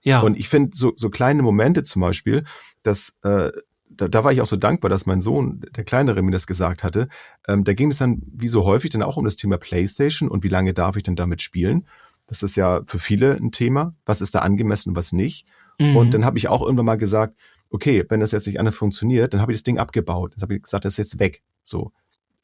Ja. 0.02 0.22
Und 0.22 0.38
ich 0.38 0.48
finde 0.48 0.78
so, 0.78 0.94
so 0.96 1.10
kleine 1.10 1.42
Momente 1.42 1.84
zum 1.84 2.02
Beispiel, 2.02 2.46
dass 2.84 3.16
äh, 3.24 3.52
da, 3.90 4.08
da 4.08 4.24
war 4.24 4.32
ich 4.32 4.42
auch 4.42 4.46
so 4.46 4.58
dankbar, 4.58 4.90
dass 4.90 5.06
mein 5.06 5.22
Sohn, 5.22 5.62
der 5.76 5.84
Kleinere, 5.84 6.22
mir 6.22 6.32
das 6.32 6.48
gesagt 6.48 6.84
hatte. 6.84 7.08
Ähm, 7.48 7.64
da 7.64 7.74
ging 7.74 7.92
es 7.92 7.98
dann, 7.98 8.22
wie 8.26 8.48
so 8.48 8.64
häufig, 8.64 8.92
dann 8.92 9.04
auch 9.04 9.18
um 9.18 9.26
das 9.26 9.38
Thema 9.38 9.58
PlayStation 9.58 10.30
und 10.30 10.44
wie 10.44 10.50
lange 10.50 10.74
darf 10.74 10.96
ich 10.98 11.04
denn 11.04 11.16
damit 11.16 11.42
spielen. 11.42 11.88
Das 12.28 12.44
ist 12.44 12.56
ja 12.56 12.82
für 12.86 13.00
viele 13.00 13.34
ein 13.36 13.52
Thema. 13.52 13.96
Was 14.06 14.22
ist 14.22 14.36
da 14.36 14.40
angemessen 14.40 14.90
und 14.90 14.96
was 14.96 15.14
nicht? 15.14 15.46
Mhm. 15.80 15.96
Und 15.96 16.14
dann 16.14 16.26
habe 16.26 16.38
ich 16.38 16.48
auch 16.48 16.62
irgendwann 16.62 16.86
mal 16.86 16.98
gesagt, 16.98 17.36
okay, 17.70 18.06
wenn 18.10 18.20
das 18.20 18.32
jetzt 18.32 18.48
nicht 18.48 18.60
anders 18.60 18.76
funktioniert, 18.76 19.34
dann 19.34 19.42
habe 19.42 19.52
ich 19.52 19.58
das 19.58 19.64
Ding 19.64 19.78
abgebaut. 19.78 20.34
Das 20.36 20.42
habe 20.44 20.56
ich 20.56 20.62
gesagt, 20.62 20.86
das 20.86 20.94
ist 20.94 20.98
jetzt 20.98 21.20
weg. 21.20 21.42
So. 21.64 21.92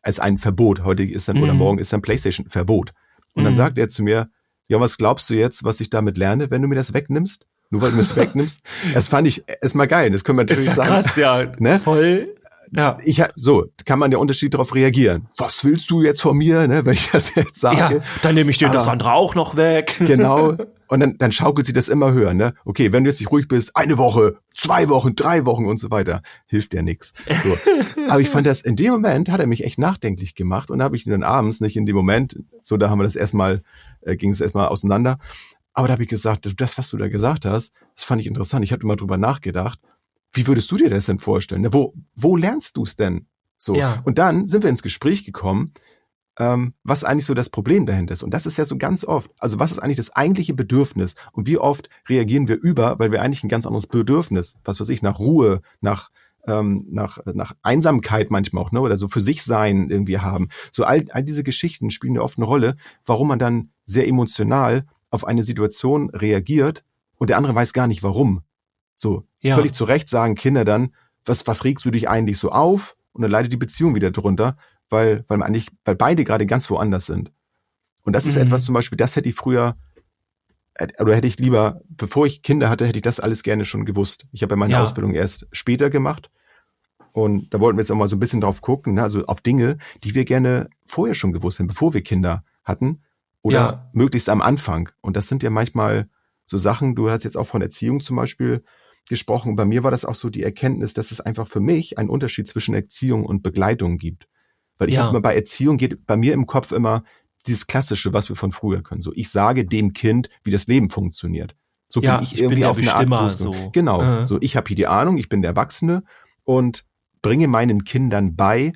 Als 0.01 0.19
ein 0.19 0.37
Verbot. 0.37 0.83
Heute 0.83 1.03
ist 1.03 1.27
dann, 1.27 1.37
mhm. 1.37 1.43
oder 1.43 1.53
morgen 1.53 1.79
ist 1.79 1.93
dann 1.93 2.01
PlayStation 2.01 2.49
Verbot. 2.49 2.93
Und 3.33 3.43
mhm. 3.43 3.45
dann 3.45 3.55
sagt 3.55 3.77
er 3.77 3.87
zu 3.87 4.03
mir, 4.03 4.29
ja, 4.67 4.79
was 4.79 4.97
glaubst 4.97 5.29
du 5.29 5.35
jetzt, 5.35 5.63
was 5.63 5.79
ich 5.81 5.89
damit 5.89 6.17
lerne, 6.17 6.49
wenn 6.51 6.61
du 6.61 6.67
mir 6.67 6.75
das 6.75 6.93
wegnimmst? 6.93 7.45
Nur 7.69 7.81
weil 7.81 7.89
du 7.89 7.95
mir 7.95 8.01
es 8.01 8.15
wegnimmst. 8.15 8.61
Das 8.93 9.07
fand 9.07 9.27
ich 9.27 9.43
erstmal 9.61 9.87
geil. 9.87 10.11
Das 10.11 10.23
können 10.23 10.37
wir 10.37 10.43
natürlich 10.43 10.63
ist 10.63 10.67
ja 10.67 10.75
sagen. 10.75 10.89
Krass, 10.89 11.15
ja. 11.15 11.51
Ne? 11.59 11.81
Toll. 11.83 12.35
Ja. 12.75 12.97
Ich 13.03 13.21
so 13.35 13.65
kann 13.85 13.99
man 13.99 14.11
der 14.11 14.19
Unterschied 14.19 14.53
darauf 14.53 14.73
reagieren. 14.73 15.27
Was 15.37 15.63
willst 15.63 15.89
du 15.89 16.01
jetzt 16.01 16.21
von 16.21 16.37
mir, 16.37 16.67
ne, 16.67 16.85
wenn 16.85 16.93
ich 16.93 17.11
das 17.11 17.35
jetzt 17.35 17.59
sage? 17.59 17.77
Ja, 17.77 18.03
dann 18.21 18.35
nehme 18.35 18.49
ich 18.51 18.57
dir 18.57 18.69
das 18.69 18.87
andere 18.87 19.13
auch 19.13 19.35
noch 19.35 19.55
weg. 19.55 19.99
Genau. 20.13 20.53
Und 20.87 20.99
dann, 20.99 21.17
dann 21.17 21.31
schaukelt 21.31 21.65
sie 21.65 21.73
das 21.73 21.87
immer 21.87 22.11
höher, 22.11 22.35
ne? 22.35 22.53
Okay, 22.65 22.91
wenn 22.91 23.03
du 23.03 23.09
jetzt 23.09 23.19
nicht 23.19 23.31
ruhig 23.31 23.47
bist, 23.47 23.75
eine 23.75 23.97
Woche, 23.97 24.37
zwei 24.53 24.89
Wochen, 24.89 25.15
drei 25.15 25.43
Wochen 25.45 25.65
und 25.65 25.79
so 25.79 25.89
weiter, 25.89 26.21
hilft 26.45 26.73
dir 26.73 26.83
nix. 26.83 27.13
So. 27.27 28.01
Aber 28.09 28.19
ich 28.19 28.29
fand 28.29 28.45
das, 28.45 28.61
in 28.61 28.75
dem 28.75 28.91
Moment 28.91 29.29
hat 29.29 29.39
er 29.39 29.47
mich 29.47 29.63
echt 29.63 29.79
nachdenklich 29.79 30.35
gemacht 30.35 30.69
und 30.69 30.79
da 30.79 30.85
habe 30.85 30.95
ich 30.95 31.07
ihn 31.07 31.11
dann 31.11 31.23
abends, 31.23 31.61
nicht 31.61 31.77
in 31.77 31.87
dem 31.87 31.95
Moment, 31.95 32.37
so 32.61 32.77
da 32.77 32.91
haben 32.91 32.99
wir 32.99 33.05
das 33.05 33.15
erstmal, 33.15 33.63
äh, 34.01 34.15
ging 34.17 34.29
es 34.29 34.41
erstmal 34.41 34.67
auseinander. 34.67 35.17
Aber 35.73 35.87
da 35.87 35.93
habe 35.93 36.03
ich 36.03 36.09
gesagt, 36.09 36.47
das, 36.57 36.77
was 36.77 36.89
du 36.89 36.97
da 36.97 37.07
gesagt 37.07 37.45
hast, 37.45 37.73
das 37.95 38.03
fand 38.03 38.21
ich 38.21 38.27
interessant. 38.27 38.63
Ich 38.63 38.71
habe 38.71 38.83
immer 38.83 38.95
drüber 38.95 39.17
nachgedacht. 39.17 39.79
Wie 40.33 40.47
würdest 40.47 40.71
du 40.71 40.77
dir 40.77 40.89
das 40.89 41.05
denn 41.05 41.19
vorstellen? 41.19 41.71
Wo, 41.71 41.93
wo 42.15 42.35
lernst 42.35 42.77
du 42.77 42.83
es 42.83 42.95
denn? 42.95 43.27
So. 43.57 43.75
Ja. 43.75 44.01
Und 44.03 44.17
dann 44.17 44.45
sind 44.47 44.63
wir 44.63 44.69
ins 44.69 44.83
Gespräch 44.83 45.23
gekommen, 45.23 45.71
ähm, 46.37 46.73
was 46.83 47.03
eigentlich 47.03 47.27
so 47.27 47.33
das 47.33 47.49
Problem 47.49 47.85
dahinter 47.85 48.13
ist. 48.13 48.23
Und 48.23 48.33
das 48.33 48.45
ist 48.45 48.57
ja 48.57 48.65
so 48.65 48.77
ganz 48.77 49.05
oft. 49.05 49.31
Also 49.37 49.59
was 49.59 49.71
ist 49.71 49.79
eigentlich 49.79 49.97
das 49.97 50.15
eigentliche 50.15 50.53
Bedürfnis? 50.53 51.15
Und 51.31 51.47
wie 51.47 51.57
oft 51.57 51.89
reagieren 52.09 52.47
wir 52.47 52.59
über, 52.59 52.99
weil 52.99 53.11
wir 53.11 53.21
eigentlich 53.21 53.43
ein 53.43 53.49
ganz 53.49 53.65
anderes 53.65 53.87
Bedürfnis, 53.87 54.57
was 54.63 54.79
weiß 54.79 54.89
ich, 54.89 55.01
nach 55.01 55.19
Ruhe, 55.19 55.61
nach 55.79 56.09
ähm, 56.45 56.87
nach, 56.89 57.19
nach 57.25 57.53
Einsamkeit 57.61 58.29
manchmal 58.29 58.63
auch, 58.63 58.71
ne, 58.73 58.81
oder 58.81 58.97
so 58.97 59.07
für 59.07 59.21
sich 59.21 59.43
sein 59.43 59.89
irgendwie 59.89 60.19
haben. 60.19 60.49
So 60.71 60.83
all, 60.83 61.05
all 61.11 61.23
diese 61.23 61.43
Geschichten 61.43 61.89
spielen 61.89 62.15
ja 62.15 62.21
oft 62.21 62.37
eine 62.37 62.45
Rolle, 62.45 62.75
warum 63.05 63.29
man 63.29 63.39
dann 63.39 63.69
sehr 63.85 64.07
emotional 64.07 64.85
auf 65.09 65.25
eine 65.25 65.43
Situation 65.43 66.09
reagiert 66.09 66.83
und 67.15 67.29
der 67.29 67.37
andere 67.37 67.55
weiß 67.55 67.71
gar 67.71 67.87
nicht 67.87 68.03
warum. 68.03 68.41
So, 68.95 69.27
ja. 69.41 69.55
völlig 69.55 69.73
zu 69.73 69.83
Recht 69.83 70.09
sagen 70.09 70.35
Kinder 70.35 70.65
dann, 70.65 70.93
was, 71.25 71.47
was 71.47 71.63
regst 71.63 71.85
du 71.85 71.91
dich 71.91 72.09
eigentlich 72.09 72.37
so 72.37 72.51
auf? 72.51 72.95
Und 73.13 73.21
dann 73.21 73.31
leidet 73.31 73.51
die 73.51 73.57
Beziehung 73.57 73.95
wieder 73.95 74.11
drunter, 74.11 74.57
weil, 74.89 75.23
weil 75.27 75.37
man 75.37 75.47
eigentlich, 75.47 75.69
weil 75.85 75.95
beide 75.95 76.23
gerade 76.23 76.45
ganz 76.45 76.69
woanders 76.69 77.05
sind. 77.05 77.31
Und 78.03 78.13
das 78.13 78.25
ist 78.25 78.35
mhm. 78.35 78.43
etwas 78.43 78.63
zum 78.63 78.73
Beispiel, 78.73 78.97
das 78.97 79.15
hätte 79.15 79.29
ich 79.29 79.35
früher, 79.35 79.77
oder 80.99 81.15
hätte 81.15 81.27
ich 81.27 81.39
lieber, 81.39 81.81
bevor 81.89 82.25
ich 82.25 82.41
Kinder 82.41 82.69
hatte, 82.69 82.85
hätte 82.85 82.97
ich 82.97 83.03
das 83.03 83.19
alles 83.19 83.43
gerne 83.43 83.65
schon 83.65 83.85
gewusst. 83.85 84.25
Ich 84.31 84.41
habe 84.41 84.53
ja 84.53 84.57
meine 84.57 84.73
ja. 84.73 84.81
Ausbildung 84.81 85.13
erst 85.13 85.47
später 85.51 85.89
gemacht. 85.89 86.29
Und 87.11 87.53
da 87.53 87.59
wollten 87.59 87.77
wir 87.77 87.83
jetzt 87.83 87.91
auch 87.91 87.95
mal 87.95 88.07
so 88.07 88.15
ein 88.15 88.19
bisschen 88.19 88.41
drauf 88.41 88.61
gucken, 88.61 88.95
ne? 88.95 89.03
also 89.03 89.25
auf 89.25 89.39
Dinge, 89.41 89.77
die 90.03 90.15
wir 90.15 90.25
gerne 90.25 90.69
vorher 90.85 91.13
schon 91.13 91.31
gewusst 91.31 91.59
haben, 91.59 91.67
bevor 91.67 91.93
wir 91.93 92.01
Kinder 92.01 92.43
hatten 92.63 93.03
oder 93.43 93.55
ja. 93.55 93.89
möglichst 93.93 94.29
am 94.29 94.41
Anfang. 94.41 94.89
Und 95.01 95.15
das 95.15 95.27
sind 95.27 95.43
ja 95.43 95.51
manchmal 95.51 96.09
so 96.45 96.57
Sachen, 96.57 96.95
du 96.95 97.11
hast 97.11 97.23
jetzt 97.23 97.37
auch 97.37 97.45
von 97.45 97.61
Erziehung 97.61 97.99
zum 97.99 98.15
Beispiel 98.15 98.63
gesprochen. 99.09 99.55
Bei 99.55 99.65
mir 99.65 99.83
war 99.83 99.91
das 99.91 100.05
auch 100.05 100.15
so 100.15 100.29
die 100.29 100.43
Erkenntnis, 100.43 100.93
dass 100.93 101.11
es 101.11 101.21
einfach 101.21 101.47
für 101.47 101.59
mich 101.59 101.97
einen 101.97 102.09
Unterschied 102.09 102.47
zwischen 102.47 102.73
Erziehung 102.73 103.25
und 103.25 103.43
Begleitung 103.43 103.97
gibt. 103.97 104.27
Weil 104.77 104.89
ich 104.89 104.95
ja. 104.95 105.01
habe 105.01 105.11
immer 105.11 105.21
bei 105.21 105.35
Erziehung 105.35 105.77
geht 105.77 106.05
bei 106.05 106.17
mir 106.17 106.33
im 106.33 106.45
Kopf 106.45 106.71
immer 106.71 107.03
dieses 107.45 107.67
Klassische, 107.67 108.13
was 108.13 108.29
wir 108.29 108.35
von 108.35 108.51
früher 108.51 108.81
können. 108.81 109.01
So, 109.01 109.11
ich 109.13 109.29
sage 109.29 109.65
dem 109.65 109.93
Kind, 109.93 110.29
wie 110.43 110.51
das 110.51 110.67
Leben 110.67 110.89
funktioniert. 110.89 111.55
So 111.89 112.01
ja, 112.01 112.17
bin 112.17 112.23
ich, 112.23 112.33
ich 112.33 112.41
irgendwie 112.41 112.61
bin 112.61 112.69
auf 112.69 112.77
eine 112.77 113.15
Art 113.17 113.37
so. 113.37 113.69
Genau. 113.71 114.21
Uh 114.21 114.25
So, 114.25 114.37
ich 114.41 114.55
habe 114.55 114.67
hier 114.67 114.75
die 114.75 114.87
Ahnung, 114.87 115.17
ich 115.17 115.29
bin 115.29 115.41
der 115.41 115.49
Erwachsene 115.51 116.03
und 116.43 116.85
bringe 117.21 117.47
meinen 117.47 117.83
Kindern 117.83 118.35
bei, 118.35 118.73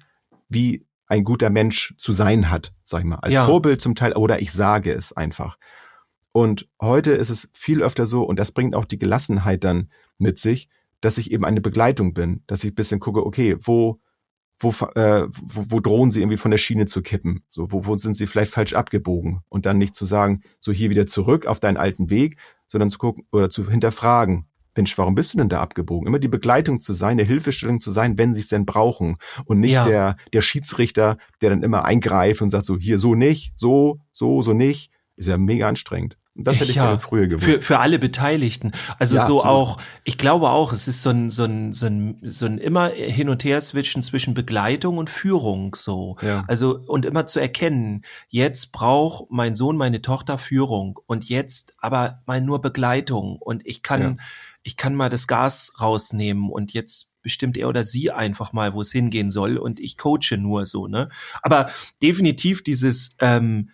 wie 0.50 0.86
ein 1.08 1.24
guter 1.24 1.50
Mensch 1.50 1.96
zu 1.98 2.12
sein 2.12 2.52
hat, 2.52 2.74
sag 2.84 3.00
ich 3.00 3.06
mal, 3.06 3.16
als 3.16 3.34
ja. 3.34 3.46
Vorbild 3.46 3.82
zum 3.82 3.96
Teil, 3.96 4.14
oder 4.14 4.42
ich 4.42 4.52
sage 4.52 4.92
es 4.92 5.14
einfach. 5.14 5.58
Und 6.38 6.70
heute 6.80 7.14
ist 7.14 7.32
es 7.32 7.50
viel 7.56 7.82
öfter 7.82 8.06
so, 8.06 8.22
und 8.22 8.38
das 8.38 8.52
bringt 8.52 8.76
auch 8.76 8.86
die 8.86 9.00
Gelassenheit 9.00 9.64
dann 9.64 9.90
mit 10.20 10.38
sich, 10.38 10.70
dass 11.02 11.18
ich 11.18 11.32
eben 11.32 11.44
eine 11.44 11.62
Begleitung 11.62 12.14
bin, 12.14 12.44
dass 12.46 12.64
ich 12.64 12.74
ein 12.74 12.76
bisschen 12.76 13.00
gucke, 13.00 13.26
okay, 13.26 13.58
wo, 13.60 14.00
wo, 14.60 14.70
äh, 14.94 15.28
wo, 15.32 15.66
wo 15.70 15.80
drohen 15.80 16.12
sie 16.12 16.22
irgendwie 16.22 16.38
von 16.38 16.52
der 16.52 16.60
Schiene 16.60 16.86
zu 16.86 17.02
kippen? 17.02 17.42
So, 17.48 17.72
wo, 17.72 17.88
wo 17.88 17.98
sind 17.98 18.16
sie 18.16 18.28
vielleicht 18.28 18.54
falsch 18.54 18.74
abgebogen? 18.74 19.40
Und 19.50 19.66
dann 19.66 19.80
nicht 19.80 19.96
zu 19.96 20.06
sagen, 20.06 20.44
so 20.60 20.72
hier 20.72 20.92
wieder 20.92 21.08
zurück 21.08 21.48
auf 21.48 21.60
deinen 21.60 21.76
alten 21.76 22.12
Weg, 22.12 22.38
sondern 22.68 22.92
zu 22.92 23.00
gucken 23.00 23.24
oder 23.32 23.50
zu 23.50 23.68
hinterfragen, 23.68 24.46
Mensch, 24.76 24.96
warum 25.00 25.16
bist 25.16 25.34
du 25.34 25.40
denn 25.40 25.50
da 25.50 25.60
abgebogen? 25.60 26.06
Immer 26.06 26.20
die 26.20 26.28
Begleitung 26.28 26.82
zu 26.82 26.94
sein, 26.94 27.18
der 27.18 27.26
Hilfestellung 27.26 27.82
zu 27.82 27.90
sein, 27.90 28.20
wenn 28.20 28.36
sie 28.36 28.42
es 28.42 28.48
denn 28.50 28.68
brauchen. 28.68 29.18
Und 29.46 29.60
nicht 29.60 29.72
ja. 29.72 29.86
der, 29.86 30.18
der 30.34 30.42
Schiedsrichter, 30.42 31.18
der 31.42 31.50
dann 31.50 31.64
immer 31.64 31.84
eingreift 31.84 32.44
und 32.44 32.50
sagt 32.50 32.66
so, 32.66 32.78
hier 32.78 33.00
so 33.00 33.16
nicht, 33.16 33.54
so, 33.56 34.02
so, 34.14 34.44
so 34.44 34.54
nicht. 34.54 34.92
Ist 35.16 35.30
ja 35.30 35.38
mega 35.40 35.68
anstrengend. 35.68 36.16
Das 36.40 36.60
hätte 36.60 36.70
ich 36.70 36.76
ja, 36.76 36.86
gerne 36.86 37.00
früher 37.00 37.28
gewusst. 37.28 37.46
Für, 37.46 37.62
für 37.62 37.80
alle 37.80 38.00
Beteiligten. 38.00 38.72
Also 39.00 39.16
ja, 39.16 39.26
so 39.26 39.40
absolut. 39.40 39.46
auch, 39.46 39.78
ich 40.04 40.18
glaube 40.18 40.50
auch, 40.50 40.72
es 40.72 40.88
ist 40.88 41.02
so 41.02 41.10
ein, 41.10 41.30
so 41.30 41.46
ein, 41.46 41.74
so 41.74 41.88
ein, 41.88 42.20
so 42.24 42.46
ein 42.46 42.58
immer 42.60 42.90
hin 42.90 43.30
und 43.30 43.44
her 43.44 43.60
switchen 43.62 44.04
zwischen 44.04 44.34
Begleitung 44.34 44.98
und 44.98 45.10
Führung, 45.10 45.76
so. 45.76 46.18
Ja. 46.22 46.44
Also, 46.48 46.80
und 46.86 47.06
immer 47.06 47.26
zu 47.26 47.40
erkennen, 47.40 48.04
jetzt 48.30 48.72
braucht 48.72 49.32
mein 49.32 49.56
Sohn, 49.56 49.78
meine 49.78 50.02
Tochter 50.02 50.38
Führung 50.38 51.00
und 51.08 51.28
jetzt 51.28 51.74
aber 51.80 52.22
mal 52.26 52.40
nur 52.40 52.62
Begleitung 52.62 53.38
und 53.38 53.66
ich 53.66 53.82
kann, 53.82 54.20
ich 54.64 54.78
kann 54.78 54.96
mal 54.96 55.10
das 55.10 55.28
Gas 55.28 55.74
rausnehmen 55.80 56.50
und 56.50 56.74
jetzt 56.74 57.16
bestimmt 57.22 57.58
er 57.58 57.68
oder 57.68 57.84
sie 57.84 58.12
einfach 58.12 58.54
mal, 58.54 58.74
wo 58.74 58.82
es 58.82 58.92
hingehen 58.92 59.30
soll 59.30 59.58
und 59.58 59.80
ich 59.80 59.98
coache 59.98 60.38
nur 60.38 60.66
so, 60.66 60.88
ne? 60.88 61.10
Aber 61.42 61.70
definitiv 62.02 62.64
dieses 62.64 63.16
ähm, 63.20 63.72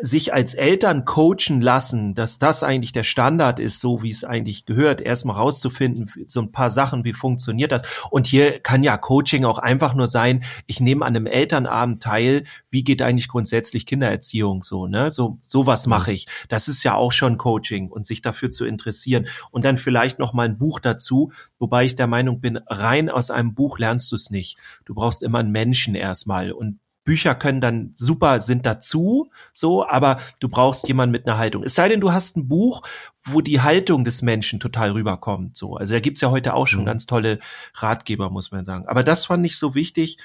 sich 0.00 0.34
als 0.34 0.54
Eltern 0.54 1.04
coachen 1.04 1.60
lassen, 1.60 2.14
dass 2.14 2.38
das 2.38 2.62
eigentlich 2.62 2.92
der 2.92 3.02
Standard 3.02 3.60
ist, 3.60 3.80
so 3.80 4.02
wie 4.02 4.10
es 4.10 4.24
eigentlich 4.24 4.66
gehört, 4.66 5.00
erstmal 5.00 5.36
rauszufinden, 5.36 6.10
so 6.26 6.40
ein 6.40 6.52
paar 6.52 6.70
Sachen, 6.70 7.04
wie 7.04 7.12
funktioniert 7.12 7.72
das. 7.72 7.82
Und 8.10 8.26
hier 8.26 8.60
kann 8.60 8.82
ja 8.82 8.96
Coaching 8.96 9.44
auch 9.44 9.58
einfach 9.58 9.94
nur 9.94 10.06
sein, 10.06 10.44
ich 10.66 10.80
nehme 10.80 11.04
an 11.04 11.16
einem 11.16 11.26
Elternabend 11.26 12.02
teil, 12.02 12.44
wie 12.70 12.84
geht 12.84 13.02
eigentlich 13.02 13.28
grundsätzlich 13.28 13.86
Kindererziehung 13.86 14.62
so, 14.62 14.86
ne? 14.86 15.10
So, 15.10 15.38
sowas 15.44 15.86
mache 15.86 16.12
ich. 16.12 16.26
Das 16.48 16.68
ist 16.68 16.82
ja 16.82 16.94
auch 16.94 17.12
schon 17.12 17.38
Coaching 17.38 17.88
und 17.88 18.06
sich 18.06 18.22
dafür 18.22 18.50
zu 18.50 18.64
interessieren. 18.66 19.26
Und 19.50 19.64
dann 19.64 19.78
vielleicht 19.78 20.18
noch 20.18 20.32
mal 20.32 20.46
ein 20.46 20.58
Buch 20.58 20.80
dazu, 20.80 21.32
wobei 21.58 21.84
ich 21.84 21.94
der 21.94 22.06
Meinung 22.06 22.40
bin, 22.40 22.58
rein 22.66 23.08
aus 23.08 23.30
einem 23.30 23.54
Buch 23.54 23.78
lernst 23.78 24.12
du 24.12 24.16
es 24.16 24.30
nicht. 24.30 24.58
Du 24.84 24.94
brauchst 24.94 25.22
immer 25.22 25.38
einen 25.38 25.52
Menschen 25.52 25.94
erstmal 25.94 26.52
und 26.52 26.78
Bücher 27.06 27.34
können 27.34 27.62
dann 27.62 27.92
super, 27.94 28.40
sind 28.40 28.66
dazu, 28.66 29.30
so, 29.54 29.86
aber 29.86 30.18
du 30.40 30.50
brauchst 30.50 30.86
jemanden 30.88 31.12
mit 31.12 31.26
einer 31.26 31.38
Haltung. 31.38 31.62
Es 31.62 31.74
sei 31.74 31.88
denn, 31.88 32.00
du 32.00 32.12
hast 32.12 32.36
ein 32.36 32.48
Buch, 32.48 32.82
wo 33.22 33.40
die 33.40 33.62
Haltung 33.62 34.04
des 34.04 34.20
Menschen 34.20 34.60
total 34.60 34.90
rüberkommt, 34.90 35.56
so. 35.56 35.76
Also 35.76 35.94
da 35.94 36.00
gibt's 36.00 36.20
ja 36.20 36.30
heute 36.30 36.52
auch 36.52 36.66
schon 36.66 36.80
mhm. 36.82 36.86
ganz 36.86 37.06
tolle 37.06 37.38
Ratgeber, 37.74 38.28
muss 38.28 38.50
man 38.50 38.66
sagen. 38.66 38.86
Aber 38.88 39.02
das 39.02 39.24
fand 39.24 39.46
ich 39.46 39.56
so 39.56 39.74
wichtig. 39.74 40.18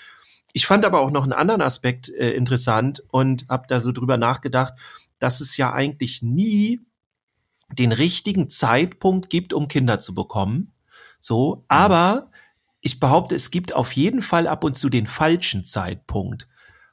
Ich 0.53 0.65
fand 0.65 0.83
aber 0.83 0.99
auch 0.99 1.11
noch 1.11 1.23
einen 1.23 1.33
anderen 1.33 1.61
Aspekt 1.61 2.09
äh, 2.09 2.31
interessant 2.31 3.03
und 3.09 3.47
habe 3.47 3.67
da 3.67 3.79
so 3.79 3.93
drüber 3.93 4.17
nachgedacht, 4.17 4.73
dass 5.19 5.39
es 5.39 5.55
ja 5.55 5.71
eigentlich 5.71 6.21
nie 6.21 6.81
den 7.71 7.93
richtigen 7.93 8.49
Zeitpunkt 8.49 9.29
gibt, 9.29 9.53
um 9.53 9.69
Kinder 9.69 9.99
zu 9.99 10.13
bekommen. 10.13 10.73
So, 11.19 11.55
mhm. 11.55 11.61
aber 11.69 12.31
ich 12.81 12.99
behaupte, 12.99 13.35
es 13.35 13.51
gibt 13.51 13.75
auf 13.75 13.91
jeden 13.93 14.23
Fall 14.23 14.47
ab 14.47 14.63
und 14.63 14.75
zu 14.75 14.89
den 14.89 15.05
falschen 15.05 15.63
Zeitpunkt. 15.63 16.47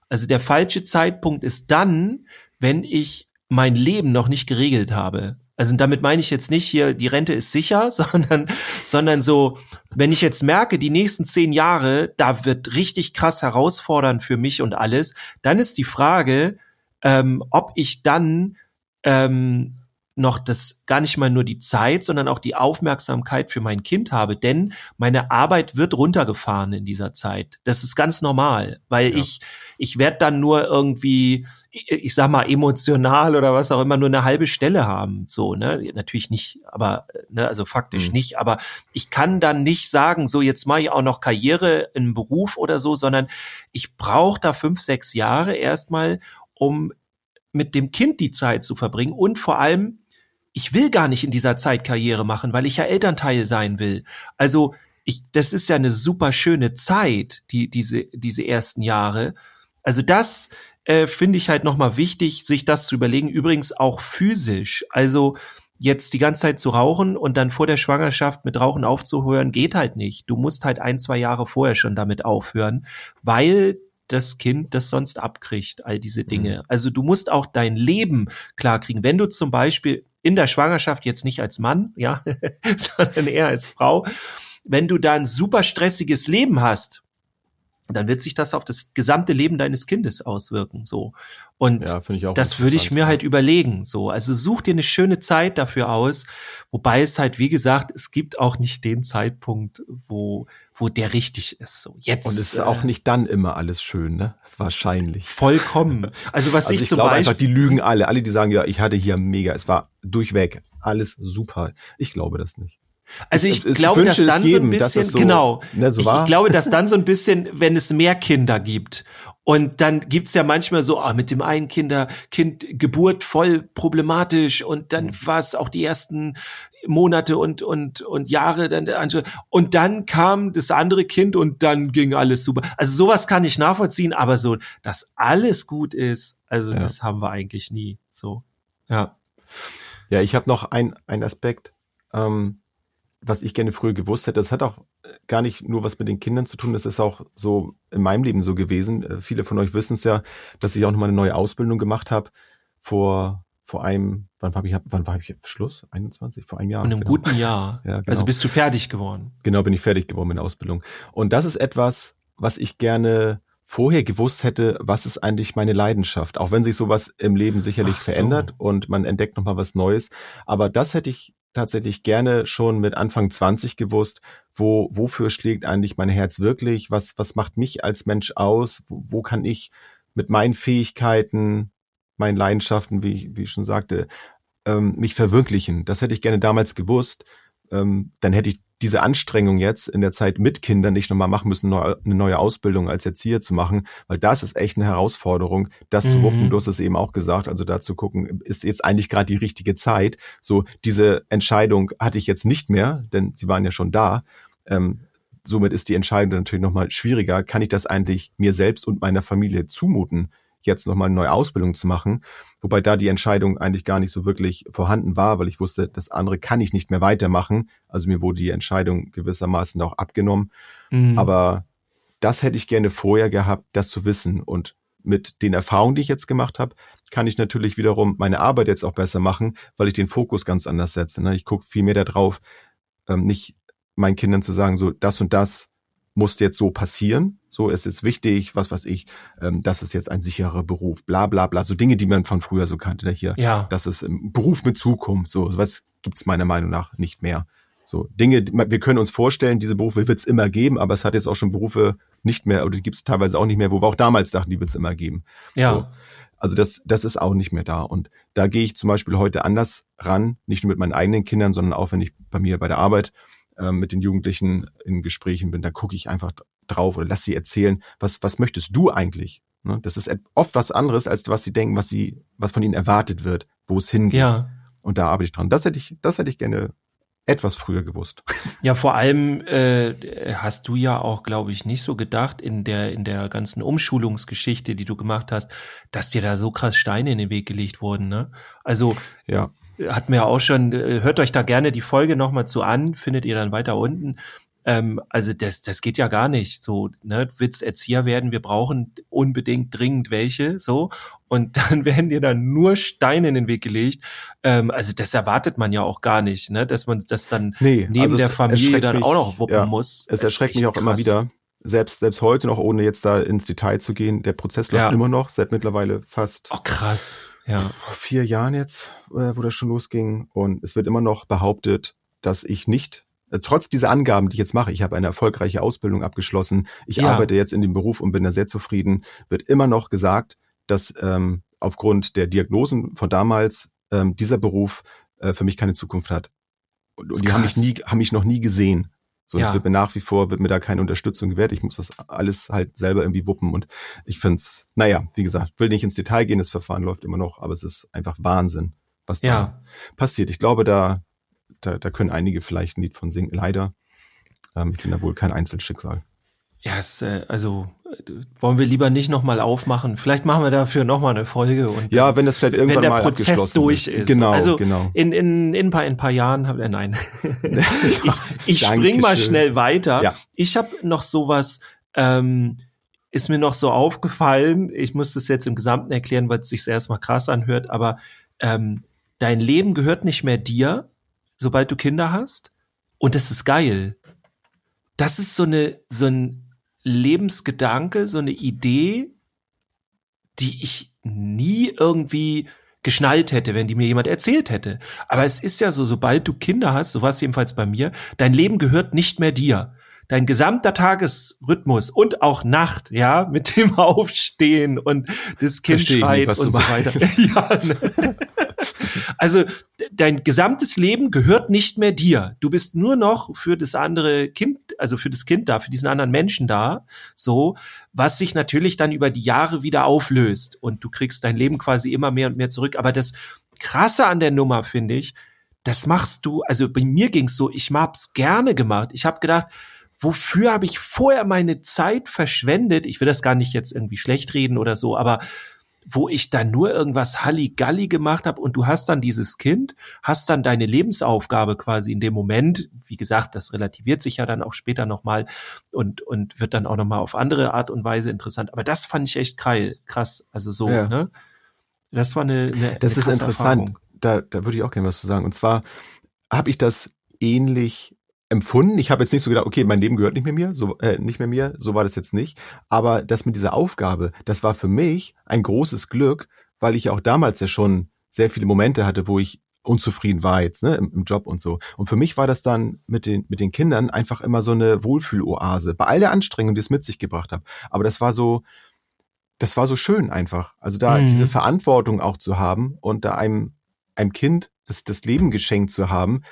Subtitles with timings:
[0.08, 2.26] Also der falsche Zeitpunkt ist dann,
[2.58, 5.36] wenn ich mein Leben noch nicht geregelt habe.
[5.56, 8.46] Also damit meine ich jetzt nicht hier, die Rente ist sicher, sondern,
[8.84, 9.58] sondern so,
[9.94, 14.62] wenn ich jetzt merke, die nächsten zehn Jahre, da wird richtig krass herausfordernd für mich
[14.62, 16.58] und alles, dann ist die Frage,
[17.02, 18.56] ähm, ob ich dann
[19.02, 19.74] ähm,
[20.18, 24.12] noch das gar nicht mal nur die Zeit, sondern auch die Aufmerksamkeit für mein Kind
[24.12, 27.58] habe, denn meine Arbeit wird runtergefahren in dieser Zeit.
[27.64, 29.16] Das ist ganz normal, weil ja.
[29.16, 29.40] ich
[29.78, 34.24] ich werde dann nur irgendwie ich sag mal emotional oder was auch immer nur eine
[34.24, 35.90] halbe Stelle haben, so, ne?
[35.94, 38.14] Natürlich nicht, aber ne, also faktisch mhm.
[38.14, 38.58] nicht, aber
[38.92, 42.78] ich kann dann nicht sagen, so jetzt mache ich auch noch Karriere im Beruf oder
[42.78, 43.28] so, sondern
[43.70, 46.20] ich brauche da fünf, sechs Jahre erstmal,
[46.54, 46.92] um
[47.52, 49.98] mit dem Kind die Zeit zu verbringen und vor allem
[50.58, 54.02] ich will gar nicht in dieser Zeit Karriere machen, weil ich ja Elternteil sein will.
[54.36, 59.34] Also ich, das ist ja eine super schöne Zeit, die, diese, diese ersten Jahre.
[59.84, 60.50] Also das
[60.82, 63.28] äh, finde ich halt nochmal wichtig, sich das zu überlegen.
[63.28, 64.84] Übrigens auch physisch.
[64.90, 65.36] Also
[65.78, 69.76] jetzt die ganze Zeit zu rauchen und dann vor der Schwangerschaft mit Rauchen aufzuhören, geht
[69.76, 70.28] halt nicht.
[70.28, 72.84] Du musst halt ein, zwei Jahre vorher schon damit aufhören,
[73.22, 76.58] weil das Kind das sonst abkriegt, all diese Dinge.
[76.58, 76.64] Mhm.
[76.66, 79.04] Also du musst auch dein Leben klarkriegen.
[79.04, 82.22] Wenn du zum Beispiel in der Schwangerschaft jetzt nicht als Mann, ja,
[82.76, 84.06] sondern eher als Frau,
[84.64, 87.02] wenn du da ein super stressiges Leben hast,
[87.96, 91.12] dann wird sich das auf das gesamte Leben deines Kindes auswirken, so.
[91.56, 94.10] Und ja, das würde ich mir halt überlegen, so.
[94.10, 96.26] Also such dir eine schöne Zeit dafür aus,
[96.70, 101.60] wobei es halt, wie gesagt, es gibt auch nicht den Zeitpunkt, wo, wo der richtig
[101.60, 101.96] ist, so.
[102.00, 102.26] Jetzt.
[102.26, 104.34] Und es ist äh, auch nicht dann immer alles schön, ne?
[104.56, 105.26] Wahrscheinlich.
[105.26, 106.10] Vollkommen.
[106.32, 107.16] Also was also ich, ich zum Beispiel.
[107.16, 108.06] Einfach, die lügen alle.
[108.06, 111.72] Alle, die sagen, ja, ich hatte hier mega, es war durchweg alles super.
[111.96, 112.78] Ich glaube das nicht.
[113.30, 116.24] Also ich, ich glaube, dass dann so ein bisschen, so, genau, ne, so ich, ich,
[116.26, 119.04] glaube, dass dann so ein bisschen, wenn es mehr Kinder gibt
[119.48, 124.62] und dann gibt's ja manchmal so, ah, mit dem einen Kinder, Kind Geburt voll problematisch
[124.62, 125.26] und dann mhm.
[125.26, 126.34] war es auch die ersten
[126.86, 128.86] Monate und und und Jahre dann
[129.48, 132.60] und dann kam das andere Kind und dann ging alles super.
[132.76, 136.78] Also sowas kann ich nachvollziehen, aber so, dass alles gut ist, also ja.
[136.78, 137.98] das haben wir eigentlich nie.
[138.10, 138.42] So,
[138.88, 139.16] ja.
[140.10, 141.72] Ja, ich habe noch ein ein Aspekt.
[142.12, 142.60] Ähm,
[143.20, 146.08] was ich gerne früher gewusst hätte, das hat auch äh, gar nicht nur was mit
[146.08, 149.02] den Kindern zu tun, das ist auch so in meinem Leben so gewesen.
[149.02, 150.22] Äh, viele von euch wissen es ja,
[150.60, 152.30] dass ich auch nochmal eine neue Ausbildung gemacht habe
[152.80, 155.86] vor vor einem, wann habe ich, wann war ich Schluss?
[155.90, 156.46] 21?
[156.46, 156.80] Vor einem Jahr.
[156.80, 157.10] Von einem genau.
[157.10, 157.82] guten Jahr.
[157.84, 158.08] ja, genau.
[158.08, 159.32] Also bist du fertig geworden.
[159.42, 160.82] Genau, bin ich fertig geworden mit der Ausbildung.
[161.12, 166.38] Und das ist etwas, was ich gerne vorher gewusst hätte, was ist eigentlich meine Leidenschaft,
[166.38, 168.10] auch wenn sich sowas im Leben sicherlich so.
[168.10, 170.08] verändert und man entdeckt nochmal was Neues.
[170.46, 174.20] Aber das hätte ich tatsächlich gerne schon mit Anfang 20 gewusst,
[174.54, 176.90] wo, wofür schlägt eigentlich mein Herz wirklich?
[176.90, 178.82] Was, was macht mich als Mensch aus?
[178.88, 179.70] Wo, wo kann ich
[180.14, 181.72] mit meinen Fähigkeiten,
[182.16, 184.08] meinen Leidenschaften, wie ich, wie ich schon sagte,
[184.66, 185.84] ähm, mich verwirklichen?
[185.84, 187.24] Das hätte ich gerne damals gewusst.
[187.70, 191.48] Ähm, dann hätte ich diese Anstrengung jetzt in der Zeit mit Kindern nicht nochmal machen
[191.48, 196.06] müssen, eine neue Ausbildung als Erzieher zu machen, weil das ist echt eine Herausforderung, das
[196.06, 196.10] mhm.
[196.10, 196.50] zu wuppen.
[196.50, 199.36] Du hast es eben auch gesagt, also da zu gucken, ist jetzt eigentlich gerade die
[199.36, 200.16] richtige Zeit.
[200.40, 204.22] So, diese Entscheidung hatte ich jetzt nicht mehr, denn sie waren ja schon da.
[204.66, 205.00] Ähm,
[205.44, 207.42] somit ist die Entscheidung natürlich nochmal schwieriger.
[207.42, 210.28] Kann ich das eigentlich mir selbst und meiner Familie zumuten?
[210.62, 212.24] Jetzt nochmal eine neue Ausbildung zu machen.
[212.60, 216.10] Wobei da die Entscheidung eigentlich gar nicht so wirklich vorhanden war, weil ich wusste, das
[216.10, 217.68] andere kann ich nicht mehr weitermachen.
[217.88, 220.52] Also mir wurde die Entscheidung gewissermaßen auch abgenommen.
[220.90, 221.18] Mhm.
[221.18, 221.64] Aber
[222.20, 224.40] das hätte ich gerne vorher gehabt, das zu wissen.
[224.40, 226.74] Und mit den Erfahrungen, die ich jetzt gemacht habe,
[227.10, 230.66] kann ich natürlich wiederum meine Arbeit jetzt auch besser machen, weil ich den Fokus ganz
[230.66, 231.22] anders setze.
[231.22, 231.34] Ne?
[231.34, 232.40] Ich gucke viel mehr darauf,
[233.08, 233.54] ähm, nicht
[233.94, 235.68] meinen Kindern zu sagen, so das und das
[236.18, 237.38] muss jetzt so passieren.
[237.48, 239.06] So ist es wichtig, was weiß ich,
[239.40, 241.64] ähm, das ist jetzt ein sicherer Beruf, bla bla bla.
[241.64, 243.06] So Dinge, die man von früher so kannte.
[243.06, 243.12] Ne?
[243.12, 243.66] Hier, ja.
[243.70, 245.30] das ist ein Beruf mit Zukunft.
[245.30, 247.46] So was gibt's meiner Meinung nach nicht mehr.
[247.86, 251.14] So Dinge, wir können uns vorstellen, diese Berufe wird es immer geben, aber es hat
[251.14, 253.80] jetzt auch schon Berufe nicht mehr, oder die gibt es teilweise auch nicht mehr, wo
[253.80, 255.24] wir auch damals dachten, die wird es immer geben.
[255.54, 255.72] Ja.
[255.72, 255.86] So.
[256.36, 257.80] Also das, das ist auch nicht mehr da.
[257.80, 261.52] Und da gehe ich zum Beispiel heute anders ran, nicht nur mit meinen eigenen Kindern,
[261.52, 263.12] sondern auch, wenn ich bei mir bei der Arbeit
[263.58, 266.32] äh, mit den Jugendlichen in Gesprächen bin, da gucke ich einfach
[266.66, 269.42] drauf oder lass sie erzählen, was, was möchtest du eigentlich?
[269.62, 269.78] Ne?
[269.82, 273.24] Das ist oft was anderes, als was sie denken, was sie, was von ihnen erwartet
[273.24, 274.20] wird, wo es hingeht.
[274.20, 274.50] Ja.
[274.82, 275.50] Und da arbeite ich dran.
[275.50, 276.72] Das hätte ich, das hätte ich gerne
[277.26, 278.22] etwas früher gewusst.
[278.60, 282.90] Ja, vor allem äh, hast du ja auch, glaube ich, nicht so gedacht in der
[282.90, 285.52] in der ganzen Umschulungsgeschichte, die du gemacht hast,
[285.92, 288.08] dass dir da so krass Steine in den Weg gelegt wurden.
[288.08, 288.32] Ne?
[288.64, 288.96] Also
[289.28, 289.52] ja
[289.88, 293.24] hatten wir auch schon, äh, hört euch da gerne die Folge nochmal zu an, findet
[293.24, 294.16] ihr dann weiter unten.
[294.64, 296.62] Ähm, also das, das geht ja gar nicht.
[296.62, 300.90] So, ne, willst Erzieher werden, wir brauchen unbedingt dringend welche, so.
[301.26, 304.04] Und dann werden dir dann nur Steine in den Weg gelegt.
[304.42, 307.86] Ähm, also das erwartet man ja auch gar nicht, ne, dass man das dann Nee,
[307.90, 309.66] neben also der Familie dann erschreckt auch mich, noch wuppen ja.
[309.66, 310.06] muss.
[310.10, 311.00] Es erschreckt mich auch immer krass.
[311.00, 311.30] wieder.
[311.64, 314.90] Selbst, selbst heute noch, ohne jetzt da ins Detail zu gehen, der Prozess läuft Ja.
[314.90, 317.22] immer noch, seit mittlerweile fast Oh, krass.
[317.48, 317.70] Ja.
[317.90, 320.28] vier Jahren jetzt, äh, wo das schon losging.
[320.32, 324.38] Und es wird immer noch behauptet, dass ich nicht, äh, trotz dieser Angaben, die ich
[324.38, 327.10] jetzt mache, ich habe eine erfolgreiche Ausbildung abgeschlossen, ich Ja.
[327.12, 330.92] arbeite jetzt in dem Beruf und bin da sehr zufrieden, wird immer noch gesagt, dass
[331.00, 334.82] ähm, aufgrund der Diagnosen von damals ähm, dieser Beruf
[335.18, 336.30] äh, für mich keine Zukunft hat.
[336.96, 338.92] Und, und die haben mich nie, haben mich noch nie gesehen.
[339.30, 339.52] So, es Ja.
[339.54, 341.52] wird mir nach wie vor, wird mir da keine Unterstützung gewährt.
[341.52, 343.52] Ich muss das alles halt selber irgendwie wuppen.
[343.52, 343.66] Und
[344.06, 347.38] ich find's, naja, wie gesagt, will nicht ins Detail gehen, das Verfahren läuft immer noch,
[347.38, 348.72] aber es ist einfach Wahnsinn,
[349.06, 349.62] was da Ja.
[349.96, 350.30] passiert.
[350.30, 351.02] Ich glaube, da,
[351.60, 353.30] da, da können einige vielleicht ein Lied von singen.
[353.30, 353.74] Leider.
[354.56, 356.02] Ähm, ich bin da wohl kein Einzelschicksal.
[356.60, 357.70] Ja, es, äh, also
[358.40, 359.96] wollen wir lieber nicht nochmal aufmachen.
[359.96, 362.90] Vielleicht machen wir dafür nochmal eine Folge und Ja, wenn das vielleicht wenn irgendwann der
[362.90, 364.06] mal Prozess durch ist.
[364.06, 364.90] Genau, also genau.
[364.94, 366.96] in, in, in, ein paar, in ein paar Jahren, hab- äh, nein.
[367.82, 368.00] ich
[368.46, 370.02] ich spring mal schnell weiter.
[370.02, 370.14] Ja.
[370.34, 371.60] Ich habe noch sowas,
[371.94, 372.58] ähm,
[373.10, 374.70] ist mir noch so aufgefallen.
[374.74, 377.96] Ich muss das jetzt im Gesamten erklären, weil es sich erstmal krass anhört, aber
[378.38, 378.84] ähm,
[379.18, 380.90] dein Leben gehört nicht mehr dir,
[381.36, 382.50] sobald du Kinder hast.
[382.98, 383.96] Und das ist geil.
[384.96, 386.47] Das ist so eine, so ein
[386.90, 389.14] Lebensgedanke, so eine Idee,
[390.38, 392.48] die ich nie irgendwie
[392.82, 394.78] geschnallt hätte, wenn die mir jemand erzählt hätte.
[395.08, 397.92] Aber es ist ja so, sobald du Kinder hast, so war es jedenfalls bei mir,
[398.16, 399.74] dein Leben gehört nicht mehr dir.
[400.06, 405.08] Dein gesamter Tagesrhythmus und auch Nacht, ja, mit dem Aufstehen und
[405.40, 406.92] das Kind nicht, schreit und so weiter.
[407.16, 408.16] ja, ne?
[409.18, 412.36] Also de- dein gesamtes Leben gehört nicht mehr dir.
[412.40, 415.88] Du bist nur noch für das andere Kind, also für das Kind da, für diesen
[415.88, 417.56] anderen Menschen da, so,
[417.92, 421.92] was sich natürlich dann über die Jahre wieder auflöst und du kriegst dein Leben quasi
[421.92, 422.76] immer mehr und mehr zurück.
[422.76, 423.12] Aber das
[423.58, 425.14] Krasse an der Nummer finde ich,
[425.64, 428.90] das machst du, also bei mir ging's so, ich hab's gerne gemacht.
[428.92, 429.48] Ich habe gedacht,
[429.98, 432.86] wofür habe ich vorher meine Zeit verschwendet?
[432.86, 435.18] Ich will das gar nicht jetzt irgendwie schlecht reden oder so, aber
[435.86, 440.28] wo ich dann nur irgendwas Halligalli gemacht habe und du hast dann dieses Kind, hast
[440.28, 444.52] dann deine Lebensaufgabe quasi in dem Moment, wie gesagt, das relativiert sich ja dann auch
[444.52, 445.26] später nochmal
[445.70, 448.52] und, und wird dann auch nochmal auf andere Art und Weise interessant.
[448.52, 450.28] Aber das fand ich echt geil, krass.
[450.32, 450.88] Also so, Ja.
[450.88, 451.10] ne?
[451.90, 453.22] Das war eine, eine Das eine ist interessant.
[453.22, 453.78] Erfahrung.
[453.94, 455.24] Da, da würde ich auch gerne was zu sagen.
[455.24, 455.62] Und zwar
[456.30, 457.96] habe ich das ähnlich
[458.28, 458.78] empfunden.
[458.78, 460.98] Ich habe jetzt nicht so gedacht, okay, mein Leben gehört nicht mehr mir, so äh,
[460.98, 462.38] nicht mehr mir, so war das jetzt nicht.
[462.68, 466.28] Aber das mit dieser Aufgabe, das war für mich ein großes Glück,
[466.60, 470.42] weil ich ja auch damals ja schon sehr viele Momente hatte, wo ich unzufrieden war
[470.42, 471.58] jetzt, ne, im, im Job und so.
[471.76, 474.82] Und für mich war das dann mit den, mit den Kindern einfach immer so eine
[474.84, 475.74] Wohlfühloase.
[475.74, 477.42] Bei all der Anstrengung, die es mit sich gebracht hat.
[477.70, 478.42] Aber das war so,
[479.38, 480.52] das war so schön einfach.
[480.58, 481.08] Also da Mhm.
[481.08, 483.52] diese Verantwortung auch zu haben und da einem,
[483.94, 486.22] einem Kind das, das Leben geschenkt zu haben,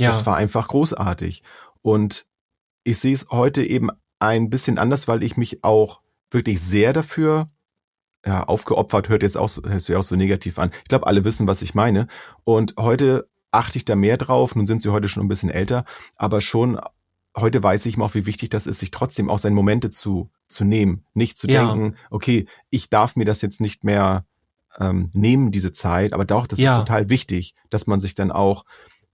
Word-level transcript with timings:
Ja, 0.00 0.08
das 0.10 0.26
war 0.26 0.36
einfach 0.36 0.68
großartig. 0.68 1.42
Und 1.82 2.26
ich 2.84 2.98
sehe 2.98 3.14
es 3.14 3.28
heute 3.30 3.62
eben 3.64 3.88
ein 4.18 4.50
bisschen 4.50 4.78
anders, 4.78 5.08
weil 5.08 5.22
ich 5.22 5.36
mich 5.36 5.62
auch 5.64 6.00
wirklich 6.30 6.60
sehr 6.60 6.92
dafür 6.92 7.48
ja, 8.24 8.44
aufgeopfert, 8.44 9.08
hört 9.08 9.22
jetzt 9.22 9.36
auch, 9.38 9.48
so- 9.48 9.62
hört 9.62 9.80
sich 9.80 9.96
auch 9.96 10.02
so 10.02 10.14
negativ 10.16 10.58
an. 10.58 10.70
Ich 10.82 10.88
glaube, 10.88 11.06
alle 11.06 11.24
wissen, 11.24 11.46
was 11.46 11.62
ich 11.62 11.74
meine. 11.74 12.06
Und 12.44 12.74
heute 12.78 13.28
achte 13.50 13.78
ich 13.78 13.84
da 13.86 13.96
mehr 13.96 14.16
drauf. 14.18 14.54
Nun 14.54 14.66
sind 14.66 14.82
sie 14.82 14.90
heute 14.90 15.08
schon 15.08 15.24
ein 15.24 15.28
bisschen 15.28 15.50
älter, 15.50 15.84
aber 16.16 16.40
schon 16.40 16.78
heute 17.36 17.62
weiß 17.62 17.86
ich 17.86 17.96
mal 17.96 18.06
auch, 18.06 18.14
wie 18.14 18.26
wichtig 18.26 18.50
das 18.50 18.66
ist, 18.66 18.80
sich 18.80 18.90
trotzdem 18.90 19.30
auch 19.30 19.38
seine 19.38 19.54
Momente 19.54 19.88
zu, 19.88 20.30
zu 20.48 20.64
nehmen. 20.64 21.04
Nicht 21.14 21.38
zu 21.38 21.46
Ja. 21.48 21.64
denken, 21.72 21.96
okay, 22.10 22.46
ich 22.70 22.90
darf 22.90 23.16
mir 23.16 23.24
das 23.24 23.40
jetzt 23.40 23.60
nicht 23.60 23.84
mehr 23.84 24.26
ähm, 24.78 25.10
nehmen, 25.14 25.50
diese 25.52 25.72
Zeit, 25.72 26.12
aber 26.12 26.24
doch, 26.24 26.46
das 26.46 26.58
Ja. 26.58 26.74
ist 26.74 26.78
total 26.86 27.08
wichtig, 27.08 27.54
dass 27.70 27.86
man 27.86 28.00
sich 28.00 28.14
dann 28.14 28.30
auch, 28.32 28.64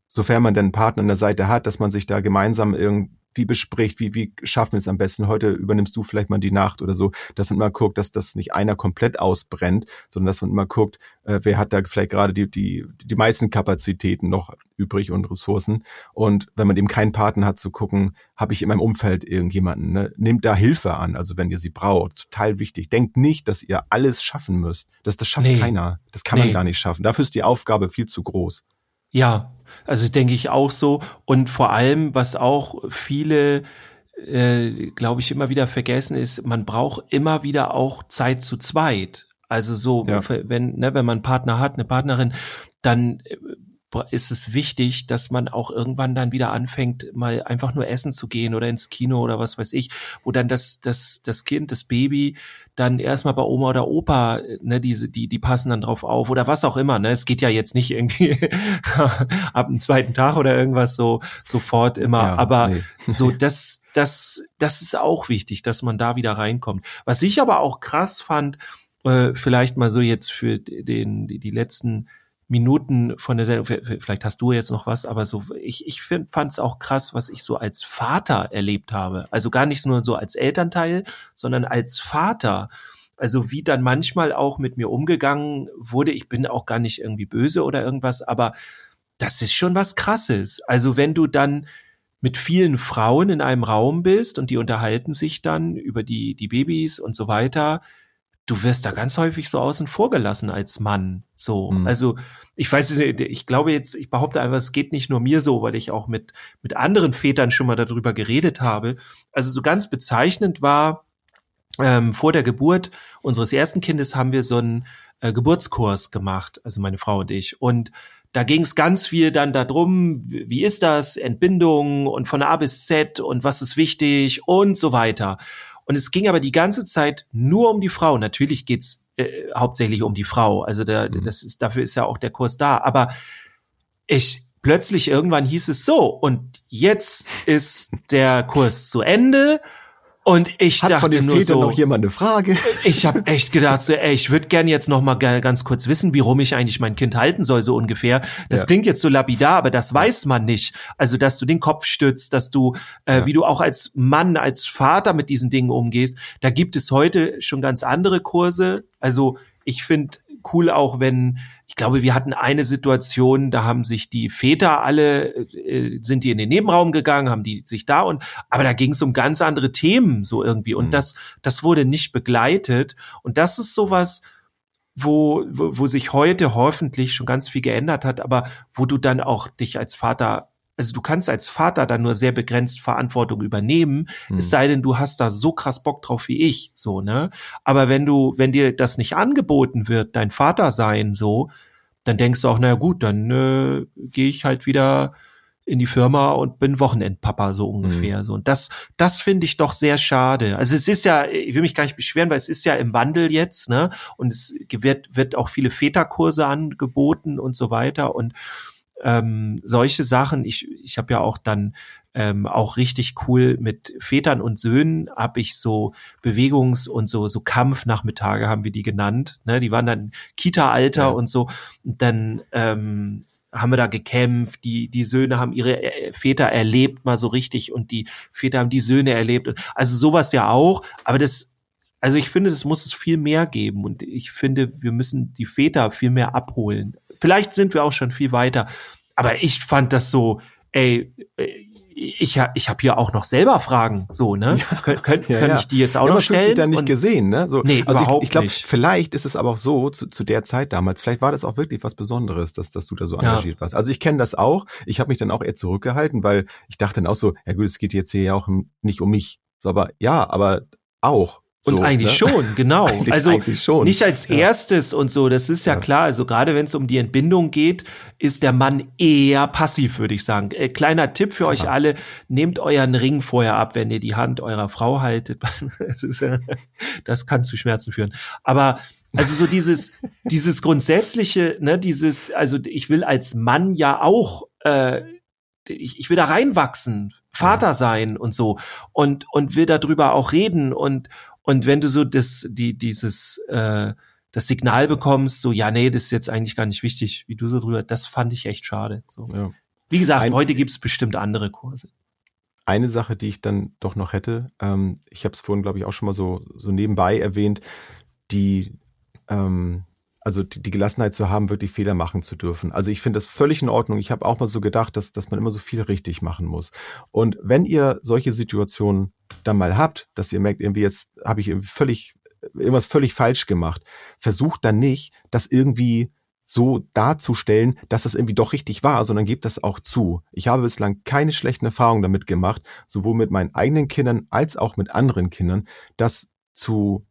sofern 0.09 0.43
man 0.43 0.55
dann 0.55 0.67
einen 0.67 0.73
Partner 0.73 1.01
an 1.03 1.09
der 1.09 1.17
Seite 1.17 1.49
hat, 1.49 1.67
dass 1.67 1.79
man 1.79 1.91
sich 1.91 2.07
da 2.07 2.21
gemeinsam 2.21 2.75
irgendwie 2.75 3.45
bespricht, 3.45 4.01
wie, 4.01 4.15
wie 4.15 4.33
schaffen 4.45 4.73
wir 4.73 4.79
es 4.79 4.89
am 4.89 4.97
besten. 4.97 5.27
Heute 5.27 5.51
übernimmst 5.51 5.95
du 5.95 6.03
vielleicht 6.03 6.31
mal 6.31 6.39
die 6.39 6.53
Nacht 6.53 6.81
oder 6.81 6.95
so, 6.95 7.13
dass 7.35 7.51
man 7.51 7.59
immer 7.59 7.71
guckt, 7.71 7.99
dass 7.99 8.11
das 8.11 8.35
nicht 8.35 8.55
einer 8.55 8.77
komplett 8.77 9.19
ausbrennt, 9.21 9.85
sondern 10.09 10.29
dass 10.29 10.41
man 10.41 10.51
immer 10.53 10.65
guckt, 10.65 10.99
äh, 11.25 11.41
wer 11.43 11.59
hat 11.59 11.75
da 11.75 11.83
vielleicht 11.85 12.13
gerade 12.13 12.33
die, 12.33 12.51
die, 12.51 12.87
die 13.05 13.15
meisten 13.15 13.51
Kapazitäten 13.51 14.31
noch 14.31 14.55
übrig 14.77 15.11
und 15.11 15.31
Ressourcen. 15.31 15.85
Und 16.15 16.47
wenn 16.57 16.67
man 16.67 16.79
eben 16.79 16.89
keinen 16.89 17.13
Partner 17.13 17.45
hat, 17.45 17.59
zu 17.59 17.71
gucken, 17.71 18.17
habe 18.37 18.55
ich 18.55 18.63
in 18.63 18.69
meinem 18.69 18.81
Umfeld 18.81 19.23
irgendjemanden, 19.23 19.93
ne? 19.93 20.13
nehmt 20.17 20.47
da 20.47 20.55
Hilfe 20.55 20.97
an, 20.97 21.15
also 21.15 21.37
wenn 21.37 21.51
ihr 21.51 21.59
sie 21.59 21.69
braucht. 21.71 22.31
Total 22.31 22.59
wichtig. 22.59 22.89
Denkt 22.89 23.19
nicht, 23.19 23.49
dass 23.49 23.63
ihr 23.63 23.85
alles 23.91 24.23
schaffen 24.23 24.57
müsst. 24.61 24.89
Das, 25.03 25.19
das 25.19 25.29
schafft 25.29 25.47
Nee. 25.47 25.59
keiner. 25.59 26.01
Das 26.11 26.25
kann 26.25 26.39
Nee. 26.39 26.47
man 26.47 26.55
gar 26.55 26.65
nicht 26.65 26.79
schaffen. 26.79 27.03
Dafür 27.03 27.23
ist 27.25 27.35
die 27.35 27.43
Aufgabe 27.43 27.91
viel 27.91 28.07
zu 28.07 28.23
groß. 28.23 28.65
Ja, 29.17 29.51
also 29.87 30.09
denke 30.09 30.35
ich 30.35 30.51
auch 30.51 30.71
so. 30.71 31.01
Und 31.25 31.49
vor 31.49 31.73
allem, 31.73 32.15
was 32.15 32.37
auch 32.37 32.85
viele, 32.91 33.63
äh, 34.27 34.91
glaube 34.91 35.23
ich, 35.23 35.31
immer 35.31 35.49
wieder 35.49 35.67
vergessen 35.67 36.19
ist, 36.19 36.47
man 36.47 36.67
braucht 36.67 37.05
immer 37.09 37.43
wieder 37.43 37.73
auch 37.73 38.03
Zeit 38.09 38.43
zu 38.43 38.59
zweit. 38.59 39.27
Also 39.49 39.75
so, 39.75 40.05
Ja. 40.07 40.21
wenn, 40.29 40.77
ne, 40.79 40.93
wenn 40.93 41.07
man 41.07 41.19
einen 41.19 41.23
Partner 41.23 41.59
hat, 41.59 41.75
eine 41.75 41.85
Partnerin, 41.87 42.35
dann 42.83 43.21
äh, 43.25 43.37
ist 44.11 44.31
es 44.31 44.53
wichtig, 44.53 45.07
dass 45.07 45.31
man 45.31 45.49
auch 45.49 45.71
irgendwann 45.71 46.15
dann 46.15 46.33
wieder 46.33 46.51
anfängt, 46.53 47.07
mal 47.15 47.43
einfach 47.43 47.75
nur 47.75 47.87
essen 47.89 48.13
zu 48.13 48.29
gehen 48.29 48.55
oder 48.55 48.69
ins 48.69 48.91
Kino 48.91 49.21
oder 49.21 49.39
was 49.39 49.59
weiß 49.59 49.73
ich, 49.73 49.91
wo 50.25 50.33
dann 50.33 50.49
das, 50.49 50.81
das, 50.81 51.21
das 51.23 51.45
Kind, 51.45 51.71
das 51.71 51.85
Baby 51.85 52.37
dann 52.75 52.99
erstmal 52.99 53.33
bei 53.33 53.43
Oma 53.43 53.71
oder 53.71 53.89
Opa, 53.89 54.41
ne, 54.61 54.81
diese, 54.81 55.09
die, 55.09 55.29
die 55.29 55.39
passen 55.39 55.71
dann 55.71 55.81
drauf 55.81 56.05
auf 56.05 56.29
oder 56.29 56.47
was 56.47 56.65
auch 56.65 56.77
immer, 56.77 56.99
ne. 56.99 57.11
Es 57.11 57.25
geht 57.25 57.41
ja 57.41 57.49
jetzt 57.49 57.75
nicht 57.75 57.91
irgendwie 57.91 58.39
ab 59.55 59.69
dem 59.69 59.79
zweiten 59.79 60.13
Tag 60.13 60.37
oder 60.37 60.57
irgendwas 60.57 60.95
so 60.95 61.21
sofort 61.45 61.97
immer, 61.97 62.23
Ja, 62.23 62.37
aber 62.37 62.69
nee. 62.69 62.83
so, 63.07 63.31
das, 63.31 63.83
das, 63.95 64.43
das 64.59 64.83
ist 64.83 64.97
auch 64.97 65.29
wichtig, 65.31 65.63
dass 65.63 65.83
man 65.83 65.97
da 65.97 66.17
wieder 66.17 66.33
reinkommt. 66.33 66.85
Was 67.07 67.23
ich 67.23 67.41
aber 67.41 67.61
auch 67.61 67.81
krass 67.81 68.21
fand, 68.21 68.59
äh, 69.05 69.33
vielleicht 69.35 69.77
mal 69.79 69.89
so 69.89 70.01
jetzt 70.01 70.33
für 70.33 70.59
den, 70.59 71.29
die, 71.29 71.39
die 71.39 71.51
letzten 71.51 72.09
Minuten 72.49 73.19
von 73.19 73.37
der 73.37 73.47
Sendung, 73.47 73.65
vielleicht 73.65 74.25
hast 74.25 74.41
du 74.41 74.53
jetzt 74.53 74.71
noch 74.71 74.87
was, 74.87 75.05
aber 75.05 75.25
so, 75.25 75.43
ich, 75.61 75.87
ich 75.87 76.03
fand 76.03 76.53
es 76.53 76.59
auch 76.59 76.79
krass, 76.79 77.13
was 77.13 77.29
ich 77.29 77.43
so 77.43 77.57
als 77.57 77.83
Vater 77.83 78.49
erlebt 78.53 78.93
habe. 78.93 79.25
Also 79.33 79.51
gar 79.51 79.67
nicht 79.67 79.85
nur 79.85 80.05
so 80.05 80.15
als 80.15 80.37
Elternteil, 80.37 81.03
sondern 81.35 81.65
als 81.65 81.99
Vater. 81.99 82.69
Also 83.17 83.51
wie 83.51 83.63
dann 83.63 83.83
manchmal 83.83 84.33
auch 84.33 84.59
mit 84.59 84.77
mir 84.77 84.91
umgegangen 84.91 85.69
wurde. 85.77 86.13
Ich 86.13 86.29
bin 86.29 86.47
auch 86.47 86.67
gar 86.67 86.79
nicht 86.79 87.01
irgendwie 87.01 87.27
böse 87.27 87.65
oder 87.65 87.83
irgendwas, 87.83 88.23
aber 88.23 88.53
das 89.19 89.43
ist 89.43 89.55
schon 89.55 89.75
was 89.75 89.97
Krasses. 89.97 90.61
Also 90.63 90.97
wenn 90.97 91.15
du 91.15 91.27
dann 91.27 91.67
mit 92.21 92.37
vielen 92.37 92.79
Frauen 92.79 93.31
in 93.31 93.41
einem 93.41 93.65
Raum 93.65 94.03
bist 94.03 94.39
und 94.39 94.51
die 94.51 94.57
unterhalten 94.57 95.13
sich 95.13 95.43
dann 95.43 95.77
über 95.77 96.03
die, 96.03 96.35
die 96.35 96.49
Babys 96.49 96.99
und 97.01 97.17
so 97.17 97.27
weiter, 97.27 97.81
du 98.47 98.63
wirst 98.63 98.87
da 98.87 98.93
ganz 98.93 99.19
häufig 99.19 99.51
so 99.51 99.59
außen 99.59 99.87
vor 99.87 100.09
gelassen 100.09 100.51
als 100.51 100.81
Mann. 100.81 101.25
So, 101.35 101.73
mhm. 101.73 101.87
also 101.87 102.17
ich 102.55 102.73
weiß 102.73 102.97
nicht, 102.97 103.21
ich 103.21 103.47
glaube 103.47 103.73
jetzt, 103.73 103.95
ich 103.95 104.09
behaupte 104.09 104.41
einfach, 104.41 104.57
es 104.57 104.73
geht 104.73 104.93
nicht 104.93 105.11
nur 105.11 105.21
mir 105.21 105.41
so, 105.41 105.63
weil 105.63 105.75
ich 105.75 105.91
auch 105.91 106.07
mit 106.07 106.33
mit 106.63 106.77
anderen 106.77 107.13
Vätern 107.13 107.51
schon 107.51 107.67
mal 107.67 107.77
darüber 107.77 108.13
geredet 108.13 108.61
habe. 108.61 108.97
Also 109.33 109.51
so 109.51 109.63
ganz 109.63 109.91
bezeichnend 109.91 110.63
war 110.63 111.05
ähm, 111.79 112.15
vor 112.15 112.33
der 112.33 112.43
Geburt 112.43 112.91
unseres 113.21 113.53
ersten 113.53 113.81
Kindes 113.81 114.15
haben 114.15 114.33
wir 114.33 114.43
so 114.43 114.59
einen 114.59 114.87
äh, 115.21 115.33
Geburtskurs 115.33 116.11
gemacht, 116.11 116.61
also 116.65 116.81
meine 116.81 116.99
Frau 116.99 117.21
und 117.21 117.31
ich. 117.31 117.61
Und 117.61 117.91
da 118.33 118.45
ging 118.45 118.63
es 118.63 118.75
ganz 118.75 119.07
viel 119.07 119.31
dann 119.31 119.53
darum, 119.53 120.23
wie 120.27 120.63
ist 120.63 120.83
das, 120.83 121.17
Entbindung 121.17 122.07
und 122.07 122.29
von 122.29 122.43
A 122.43 122.57
bis 122.57 122.87
Z 122.87 123.21
und 123.21 123.45
was 123.45 123.63
ist 123.63 123.77
wichtig 123.77 124.47
und 124.47 124.77
so 124.77 124.93
weiter. 124.93 125.39
Und 125.87 125.97
es 125.97 126.11
ging 126.11 126.29
aber 126.29 126.41
die 126.41 126.53
ganze 126.53 126.85
Zeit 126.85 127.27
nur 127.33 127.71
um 127.71 127.81
die 127.81 127.89
Frau. 127.89 128.19
Natürlich 128.19 128.67
geht's 128.67 129.07
äh, 129.17 129.51
hauptsächlich 129.55 130.03
um 130.03 130.15
die 130.15 130.25
Frau. 130.25 130.63
Also 130.63 130.85
der, 130.85 131.09
mhm. 131.09 131.25
das 131.25 131.43
ist, 131.43 131.63
dafür 131.63 131.83
ist 131.83 131.95
ja 131.95 132.05
auch 132.05 132.19
der 132.19 132.31
Kurs 132.31 132.59
da. 132.59 132.79
Aber 132.79 133.15
ich 134.07 134.43
plötzlich 134.63 135.09
irgendwann 135.09 135.45
hieß 135.45 135.69
es 135.69 135.85
so 135.85 136.07
und 136.07 136.63
jetzt 136.67 137.29
ist 137.47 137.93
der 138.11 138.43
Kurs 138.43 138.91
zu 138.91 139.01
Ende 139.01 139.61
und 140.27 140.51
ich 140.59 140.83
Hat 140.83 140.91
dachte 140.91 141.01
von 141.03 141.11
den 141.13 141.27
nur 141.27 141.37
Vätern 141.37 141.47
so, 141.59 141.61
noch 141.63 141.73
jemand 141.73 142.03
eine 142.03 142.11
Frage? 142.11 142.57
ich 142.83 143.07
habe 143.07 143.25
echt 143.27 143.53
gedacht, 143.53 143.81
so, 143.81 143.93
ey, 143.93 144.13
ich 144.13 144.29
würde 144.31 144.49
gerne 144.49 144.69
jetzt 144.69 144.89
noch 144.89 145.01
mal 145.01 145.15
ganz 145.15 145.63
kurz 145.63 145.87
wissen, 145.87 146.15
wie 146.15 146.19
rum 146.19 146.41
ich 146.41 146.57
eigentlich 146.57 146.81
mein 146.81 146.97
Kind 146.97 147.15
halten 147.15 147.45
soll, 147.45 147.63
so 147.63 147.77
ungefähr. 147.77 148.23
Das 148.49 148.61
Ja. 148.63 148.67
klingt 148.67 148.87
jetzt 148.87 149.01
so 149.01 149.09
lapidar, 149.09 149.57
aber 149.57 149.71
das 149.71 149.95
weiß 149.95 150.27
man 150.27 150.45
nicht. 150.45 150.75
Also, 150.99 151.17
dass 151.17 151.39
du 151.39 151.47
den 151.47 151.61
Kopf 151.61 151.85
stützt, 151.85 152.33
dass 152.33 152.51
du, 152.51 152.75
äh, 153.05 153.19
Ja. 153.19 153.27
wie 153.27 153.35
du 153.35 153.45
auch 153.45 153.61
als 153.61 153.93
Mann, 153.95 154.37
als 154.37 154.67
Vater 154.67 155.13
mit 155.15 155.31
diesen 155.31 155.49
Dingen 155.49 155.71
umgehst. 155.71 156.19
Da 156.41 156.51
gibt 156.51 156.75
es 156.75 156.91
heute 156.91 157.41
schon 157.41 157.61
ganz 157.61 157.85
andere 157.85 158.19
Kurse. 158.21 158.83
Also, 158.99 159.39
ich 159.65 159.85
finde 159.85 160.19
cool 160.53 160.71
auch, 160.71 161.01
wenn, 161.01 161.39
ich 161.67 161.77
glaube, 161.77 162.03
wir 162.03 162.15
hatten 162.15 162.33
eine 162.33 162.65
Situation, 162.65 163.51
da 163.51 163.65
haben 163.65 163.85
sich 163.85 164.11
die 164.11 164.31
Väter 164.31 164.83
alle, 164.83 165.35
äh, 165.55 165.99
sind 166.01 166.25
die 166.25 166.31
in 166.31 166.39
den 166.39 166.49
Nebenraum 166.49 166.93
gegangen, 166.93 167.29
haben 167.29 167.43
die 167.43 167.63
sich 167.67 167.87
da 167.87 168.03
und, 168.03 168.23
aber 168.51 168.63
da 168.63 168.73
ging 168.73 168.93
es 168.93 169.03
um 169.03 169.13
ganz 169.13 169.43
andere 169.43 169.73
Themen 169.73 170.25
so 170.25 170.43
irgendwie 170.45 170.75
und 170.75 170.87
Mhm. 170.87 170.91
das, 170.91 171.17
das 171.43 171.63
wurde 171.63 171.85
nicht 171.85 172.13
begleitet 172.13 172.97
und 173.23 173.39
das 173.39 173.59
ist 173.59 173.75
sowas, 173.75 174.23
wo, 174.95 175.45
wo, 175.51 175.79
wo 175.79 175.87
sich 175.87 176.13
heute 176.13 176.55
hoffentlich 176.55 177.15
schon 177.15 177.27
ganz 177.27 177.49
viel 177.49 177.61
geändert 177.61 178.05
hat, 178.05 178.21
aber 178.21 178.49
wo 178.73 178.87
du 178.87 178.97
dann 178.97 179.21
auch 179.21 179.49
dich 179.49 179.79
als 179.79 179.95
Vater 179.95 180.49
also 180.77 180.93
du 180.93 181.01
kannst 181.01 181.29
als 181.29 181.49
Vater 181.49 181.87
dann 181.87 182.03
nur 182.03 182.15
sehr 182.15 182.33
begrenzt 182.33 182.81
Verantwortung 182.81 183.43
übernehmen, 183.43 184.09
Hm. 184.27 184.39
es 184.39 184.51
sei 184.51 184.67
denn, 184.67 184.83
du 184.83 184.99
hast 184.99 185.21
da 185.21 185.31
so 185.31 185.53
krass 185.53 185.83
Bock 185.83 186.03
drauf 186.03 186.29
wie 186.29 186.41
ich, 186.43 186.71
so, 186.75 187.01
ne? 187.01 187.31
Aber 187.65 187.89
wenn 187.89 188.07
du, 188.07 188.35
wenn 188.37 188.53
dir 188.53 188.75
das 188.75 188.99
nicht 188.99 189.15
angeboten 189.17 189.89
wird, 189.89 190.17
dein 190.17 190.31
Vater 190.31 190.71
sein, 190.71 191.15
so, 191.15 191.51
dann 192.05 192.17
denkst 192.17 192.43
du 192.43 192.49
auch, 192.49 192.59
naja 192.59 192.75
gut, 192.75 193.03
dann 193.03 193.31
äh, 193.31 193.87
gehe 193.97 194.29
ich 194.29 194.45
halt 194.45 194.67
wieder 194.67 195.13
in 195.69 195.81
die 195.81 195.87
Firma 195.87 196.31
und 196.31 196.61
bin 196.61 196.79
Wochenendpapa, 196.79 197.53
so 197.53 197.69
ungefähr. 197.69 198.23
So. 198.23 198.35
Und 198.35 198.47
das, 198.47 198.69
das 198.97 199.21
finde 199.21 199.47
ich 199.47 199.57
doch 199.57 199.73
sehr 199.73 199.99
schade. 199.99 200.57
Also 200.57 200.77
es 200.77 200.87
ist 200.87 201.05
ja, 201.05 201.27
ich 201.27 201.57
will 201.57 201.63
mich 201.63 201.75
gar 201.75 201.83
nicht 201.83 201.97
beschweren, 201.97 202.31
weil 202.31 202.37
es 202.37 202.49
ist 202.49 202.65
ja 202.65 202.77
im 202.77 202.93
Wandel 202.93 203.33
jetzt, 203.33 203.69
ne? 203.69 203.91
Und 204.17 204.33
es 204.33 204.55
wird, 204.71 205.17
wird 205.17 205.35
auch 205.35 205.49
viele 205.49 205.71
Väterkurse 205.71 206.47
angeboten 206.47 207.41
und 207.41 207.57
so 207.57 207.69
weiter. 207.71 208.15
Und 208.15 208.33
ähm, 209.03 209.61
solche 209.63 210.05
Sachen, 210.05 210.45
ich, 210.45 210.67
ich 210.83 210.99
habe 210.99 211.13
ja 211.15 211.21
auch 211.21 211.39
dann 211.39 211.75
ähm, 212.15 212.47
auch 212.47 212.79
richtig 212.79 213.15
cool 213.29 213.59
mit 213.61 213.93
Vätern 213.99 214.41
und 214.41 214.59
Söhnen 214.59 215.11
habe 215.15 215.41
ich 215.41 215.57
so 215.59 215.93
Bewegungs- 216.23 216.89
und 216.89 217.09
so 217.09 217.29
so 217.29 217.41
Kampfnachmittage 217.41 218.49
haben 218.49 218.65
wir 218.65 218.73
die 218.73 218.83
genannt. 218.83 219.39
Ne? 219.45 219.61
Die 219.61 219.71
waren 219.71 219.85
dann 219.87 220.13
Kita-Alter 220.37 221.03
Ja. 221.03 221.09
und 221.09 221.29
so. 221.29 221.51
Und 221.85 222.01
dann 222.01 222.41
ähm, 222.53 223.27
haben 223.53 223.71
wir 223.71 223.77
da 223.77 223.87
gekämpft. 223.87 224.65
Die 224.65 224.89
die 224.89 225.05
Söhne 225.05 225.39
haben 225.39 225.53
ihre 225.53 225.83
äh, 225.83 226.13
Väter 226.13 226.47
erlebt 226.47 227.05
mal 227.05 227.19
so 227.19 227.27
richtig 227.27 227.73
und 227.73 227.91
die 227.91 228.09
Väter 228.33 228.61
haben 228.61 228.71
die 228.71 228.81
Söhne 228.81 229.11
erlebt. 229.13 229.53
Also 229.75 229.97
sowas 229.99 230.33
ja 230.33 230.49
auch. 230.49 230.83
Aber 231.05 231.19
das 231.19 231.53
also 232.01 232.19
ich 232.19 232.31
finde, 232.31 232.51
es 232.51 232.65
muss 232.65 232.87
es 232.87 232.95
viel 232.95 233.17
mehr 233.17 233.47
geben 233.47 233.85
und 233.85 234.03
ich 234.03 234.31
finde, 234.31 234.83
wir 234.83 234.93
müssen 234.93 235.35
die 235.35 235.47
Väter 235.47 235.91
viel 235.91 236.11
mehr 236.11 236.35
abholen. 236.35 236.97
Vielleicht 237.21 237.55
sind 237.55 237.75
wir 237.75 237.85
auch 237.85 237.93
schon 237.93 238.11
viel 238.11 238.33
weiter, 238.33 238.67
aber 239.15 239.43
ich 239.43 239.61
fand 239.61 239.93
das 239.93 240.11
so, 240.11 240.41
ey, 240.73 241.13
ich, 241.99 242.39
ich 242.55 242.69
habe 242.69 242.79
hier 242.83 242.99
auch 242.99 243.15
noch 243.15 243.25
selber 243.25 243.59
Fragen, 243.59 244.07
so, 244.11 244.37
ne? 244.37 244.59
Kön 244.83 245.01
könnt, 245.01 245.29
Ja, 245.31 245.47
ja. 245.47 245.59
ich 245.59 245.67
die 245.67 245.79
jetzt 245.79 245.97
auch 245.97 246.03
Ja, 246.03 246.09
noch 246.09 246.15
man 246.17 246.23
fühlt 246.23 246.37
sich 246.41 246.45
stellen? 246.45 246.57
dann 246.59 246.71
nicht 246.71 246.81
Und- 246.81 246.85
gesehen, 246.85 247.29
ne? 247.31 247.49
So, 247.49 247.63
Nee, 247.63 247.85
also 247.87 248.01
überhaupt 248.01 248.23
ich, 248.23 248.27
ich 248.29 248.31
glaube, 248.33 248.45
nicht. 248.49 248.67
vielleicht 248.67 249.15
ist 249.15 249.25
es 249.25 249.35
aber 249.35 249.51
auch 249.53 249.57
so 249.57 249.89
zu, 249.89 250.07
zu 250.07 250.23
der 250.25 250.45
Zeit 250.45 250.75
damals. 250.75 251.01
Vielleicht 251.01 251.23
war 251.23 251.33
das 251.33 251.43
auch 251.47 251.57
wirklich 251.57 251.83
was 251.83 251.95
Besonderes, 251.95 252.53
dass, 252.53 252.71
dass 252.71 252.87
du 252.87 252.97
da 252.97 253.07
so 253.07 253.17
Ja. 253.17 253.23
engagiert 253.31 253.63
warst. 253.63 253.75
Also 253.75 253.91
ich 253.91 253.99
kenne 254.01 254.19
das 254.19 254.35
auch. 254.35 254.67
Ich 254.85 255.01
habe 255.01 255.09
mich 255.09 255.17
dann 255.17 255.31
auch 255.31 255.43
eher 255.43 255.55
zurückgehalten, 255.55 256.23
weil 256.23 256.45
ich 256.69 256.77
dachte 256.77 256.97
dann 256.97 257.07
auch 257.07 257.15
so, 257.15 257.33
ja 257.47 257.55
gut, 257.55 257.65
es 257.65 257.79
geht 257.79 257.95
jetzt 257.95 258.11
hier 258.11 258.23
ja 258.25 258.35
auch 258.35 258.47
nicht 258.83 259.01
um 259.01 259.09
mich. 259.11 259.39
So, 259.59 259.71
aber 259.71 259.89
ja, 259.99 260.29
aber 260.29 260.63
auch. 261.01 261.41
Und 261.67 261.77
so, 261.79 261.83
eigentlich 261.83 262.21
ne? 262.21 262.29
schon, 262.31 262.45
genau. 262.57 262.87
Eigentlich- 262.87 263.13
also 263.13 263.31
eigentlich 263.31 263.63
schon. 263.63 263.85
nicht 263.85 264.03
als 264.03 264.29
Ja. 264.29 264.37
erstes 264.37 264.95
und 264.95 265.11
so, 265.11 265.29
das 265.29 265.51
ist 265.51 265.65
ja, 265.67 265.75
Ja. 265.75 265.81
klar. 265.81 266.03
Also 266.03 266.25
gerade 266.25 266.55
wenn 266.55 266.65
es 266.67 266.75
um 266.75 266.87
die 266.87 266.99
Entbindung 266.99 267.51
geht, 267.51 267.85
ist 268.19 268.43
der 268.43 268.53
Mann 268.53 268.93
eher 268.99 269.47
passiv, 269.49 269.99
würde 269.99 270.15
ich 270.15 270.25
sagen. 270.25 270.51
Äh, 270.53 270.69
kleiner 270.69 271.13
Tipp 271.13 271.35
für 271.35 271.47
euch 271.47 271.65
Ja. 271.65 271.71
alle, 271.71 271.95
nehmt 272.29 272.59
euren 272.59 272.95
Ring 272.95 273.21
vorher 273.21 273.57
ab, 273.57 273.75
wenn 273.75 273.91
ihr 273.91 274.01
die 274.01 274.15
Hand 274.15 274.41
eurer 274.41 274.69
Frau 274.69 275.01
haltet. 275.01 275.43
das, 275.79 276.03
ist, 276.03 276.23
äh, 276.23 276.39
das 277.05 277.27
kann 277.27 277.45
zu 277.45 277.57
Schmerzen 277.57 277.93
führen. 277.93 278.13
Aber 278.45 278.79
also 279.17 279.35
so 279.35 279.47
dieses, 279.47 279.93
dieses 280.25 280.63
grundsätzliche, 280.63 281.57
ne, 281.61 281.79
dieses, 281.79 282.31
also 282.31 282.59
ich 282.65 282.91
will 282.91 283.03
als 283.05 283.35
Mann 283.35 283.75
ja 283.75 284.01
auch, 284.03 284.45
äh, 284.61 285.03
ich, 285.69 285.99
ich 285.99 286.11
will 286.11 286.17
da 286.17 286.27
reinwachsen, 286.27 287.13
Vater 287.33 287.75
sein 287.75 288.17
und 288.17 288.33
so 288.35 288.59
und 288.93 289.27
und 289.33 289.57
will 289.57 289.67
darüber 289.67 290.15
auch 290.15 290.33
reden 290.33 290.73
und 290.73 291.09
und 291.47 291.65
wenn 291.65 291.81
du 291.81 291.89
so 291.89 292.05
das 292.05 292.47
die 292.51 292.77
dieses 292.77 293.39
äh, 293.49 293.95
das 294.33 294.47
Signal 294.49 294.87
bekommst, 294.89 295.41
so 295.41 295.51
ja 295.53 295.71
nee, 295.71 295.89
das 295.89 296.05
ist 296.05 296.11
jetzt 296.11 296.29
eigentlich 296.29 296.57
gar 296.57 296.67
nicht 296.67 296.83
wichtig, 296.83 297.25
wie 297.29 297.37
du 297.37 297.47
so 297.47 297.59
drüber, 297.61 297.83
das 297.83 298.07
fand 298.07 298.35
ich 298.35 298.45
echt 298.45 298.67
schade. 298.67 299.03
So. 299.09 299.27
Ja. 299.33 299.51
Wie 299.89 299.99
gesagt, 299.99 300.23
Ein- 300.23 300.35
heute 300.35 300.55
gibt's 300.55 300.79
bestimmt 300.79 301.17
andere 301.17 301.51
Kurse. 301.51 301.89
Eine 302.67 302.89
Sache, 302.91 303.15
die 303.17 303.29
ich 303.29 303.41
dann 303.41 303.77
doch 303.79 303.95
noch 303.95 304.13
hätte, 304.13 304.51
ähm, 304.61 304.99
ich 305.09 305.25
habe 305.25 305.33
es 305.35 305.41
vorhin, 305.41 305.63
glaube 305.63 305.79
ich, 305.79 305.85
auch 305.85 305.93
schon 305.93 306.07
mal 306.07 306.13
so, 306.13 306.41
so 306.57 306.73
nebenbei 306.73 307.19
erwähnt, 307.21 307.61
die, 308.33 308.73
ähm, 309.29 309.85
also 310.27 310.43
die, 310.43 310.61
die 310.61 310.73
Gelassenheit 310.73 311.15
zu 311.15 311.31
haben, 311.31 311.51
wirklich 311.51 311.71
Fehler 311.71 311.95
machen 311.95 312.21
zu 312.21 312.35
dürfen. 312.35 312.73
Also 312.73 312.91
ich 312.91 313.01
finde 313.01 313.17
das 313.17 313.27
völlig 313.27 313.63
in 313.63 313.69
Ordnung. 313.69 314.01
Ich 314.01 314.11
habe 314.11 314.27
auch 314.27 314.41
mal 314.41 314.49
so 314.49 314.61
gedacht, 314.61 314.97
dass, 314.97 315.13
dass 315.13 315.31
man 315.31 315.39
immer 315.39 315.53
so 315.53 315.61
viel 315.61 315.81
richtig 315.81 316.21
machen 316.21 316.47
muss. 316.47 316.73
Und 317.13 317.39
wenn 317.45 317.65
ihr 317.65 318.01
solche 318.03 318.33
Situationen 318.33 319.13
dann 319.45 319.57
mal 319.57 319.79
habt, 319.79 320.09
dass 320.17 320.33
ihr 320.33 320.41
merkt, 320.41 320.61
irgendwie 320.61 320.81
jetzt 320.81 321.11
habe 321.25 321.41
ich 321.41 321.47
irgendwie 321.47 321.69
völlig, 321.69 322.17
irgendwas 322.55 322.87
völlig 322.87 323.15
falsch 323.15 323.47
gemacht, 323.47 323.85
versucht 324.19 324.65
dann 324.65 324.81
nicht, 324.81 325.15
das 325.31 325.47
irgendwie 325.47 326.11
so 326.45 326.81
darzustellen, 326.93 327.79
dass 327.89 328.03
das 328.03 328.17
irgendwie 328.17 328.35
doch 328.35 328.53
richtig 328.53 328.83
war, 328.83 329.05
sondern 329.05 329.27
gebt 329.27 329.45
das 329.45 329.63
auch 329.63 329.79
zu. 329.79 330.23
Ich 330.33 330.49
habe 330.49 330.63
bislang 330.63 331.03
keine 331.05 331.31
schlechten 331.31 331.67
Erfahrungen 331.67 332.03
damit 332.03 332.27
gemacht, 332.27 332.63
sowohl 332.89 333.15
mit 333.15 333.31
meinen 333.31 333.55
eigenen 333.55 333.87
Kindern 333.87 334.27
als 334.31 334.57
auch 334.57 334.77
mit 334.77 334.91
anderen 334.91 335.31
Kindern, 335.31 335.69
das 335.97 336.33
zu 336.53 337.07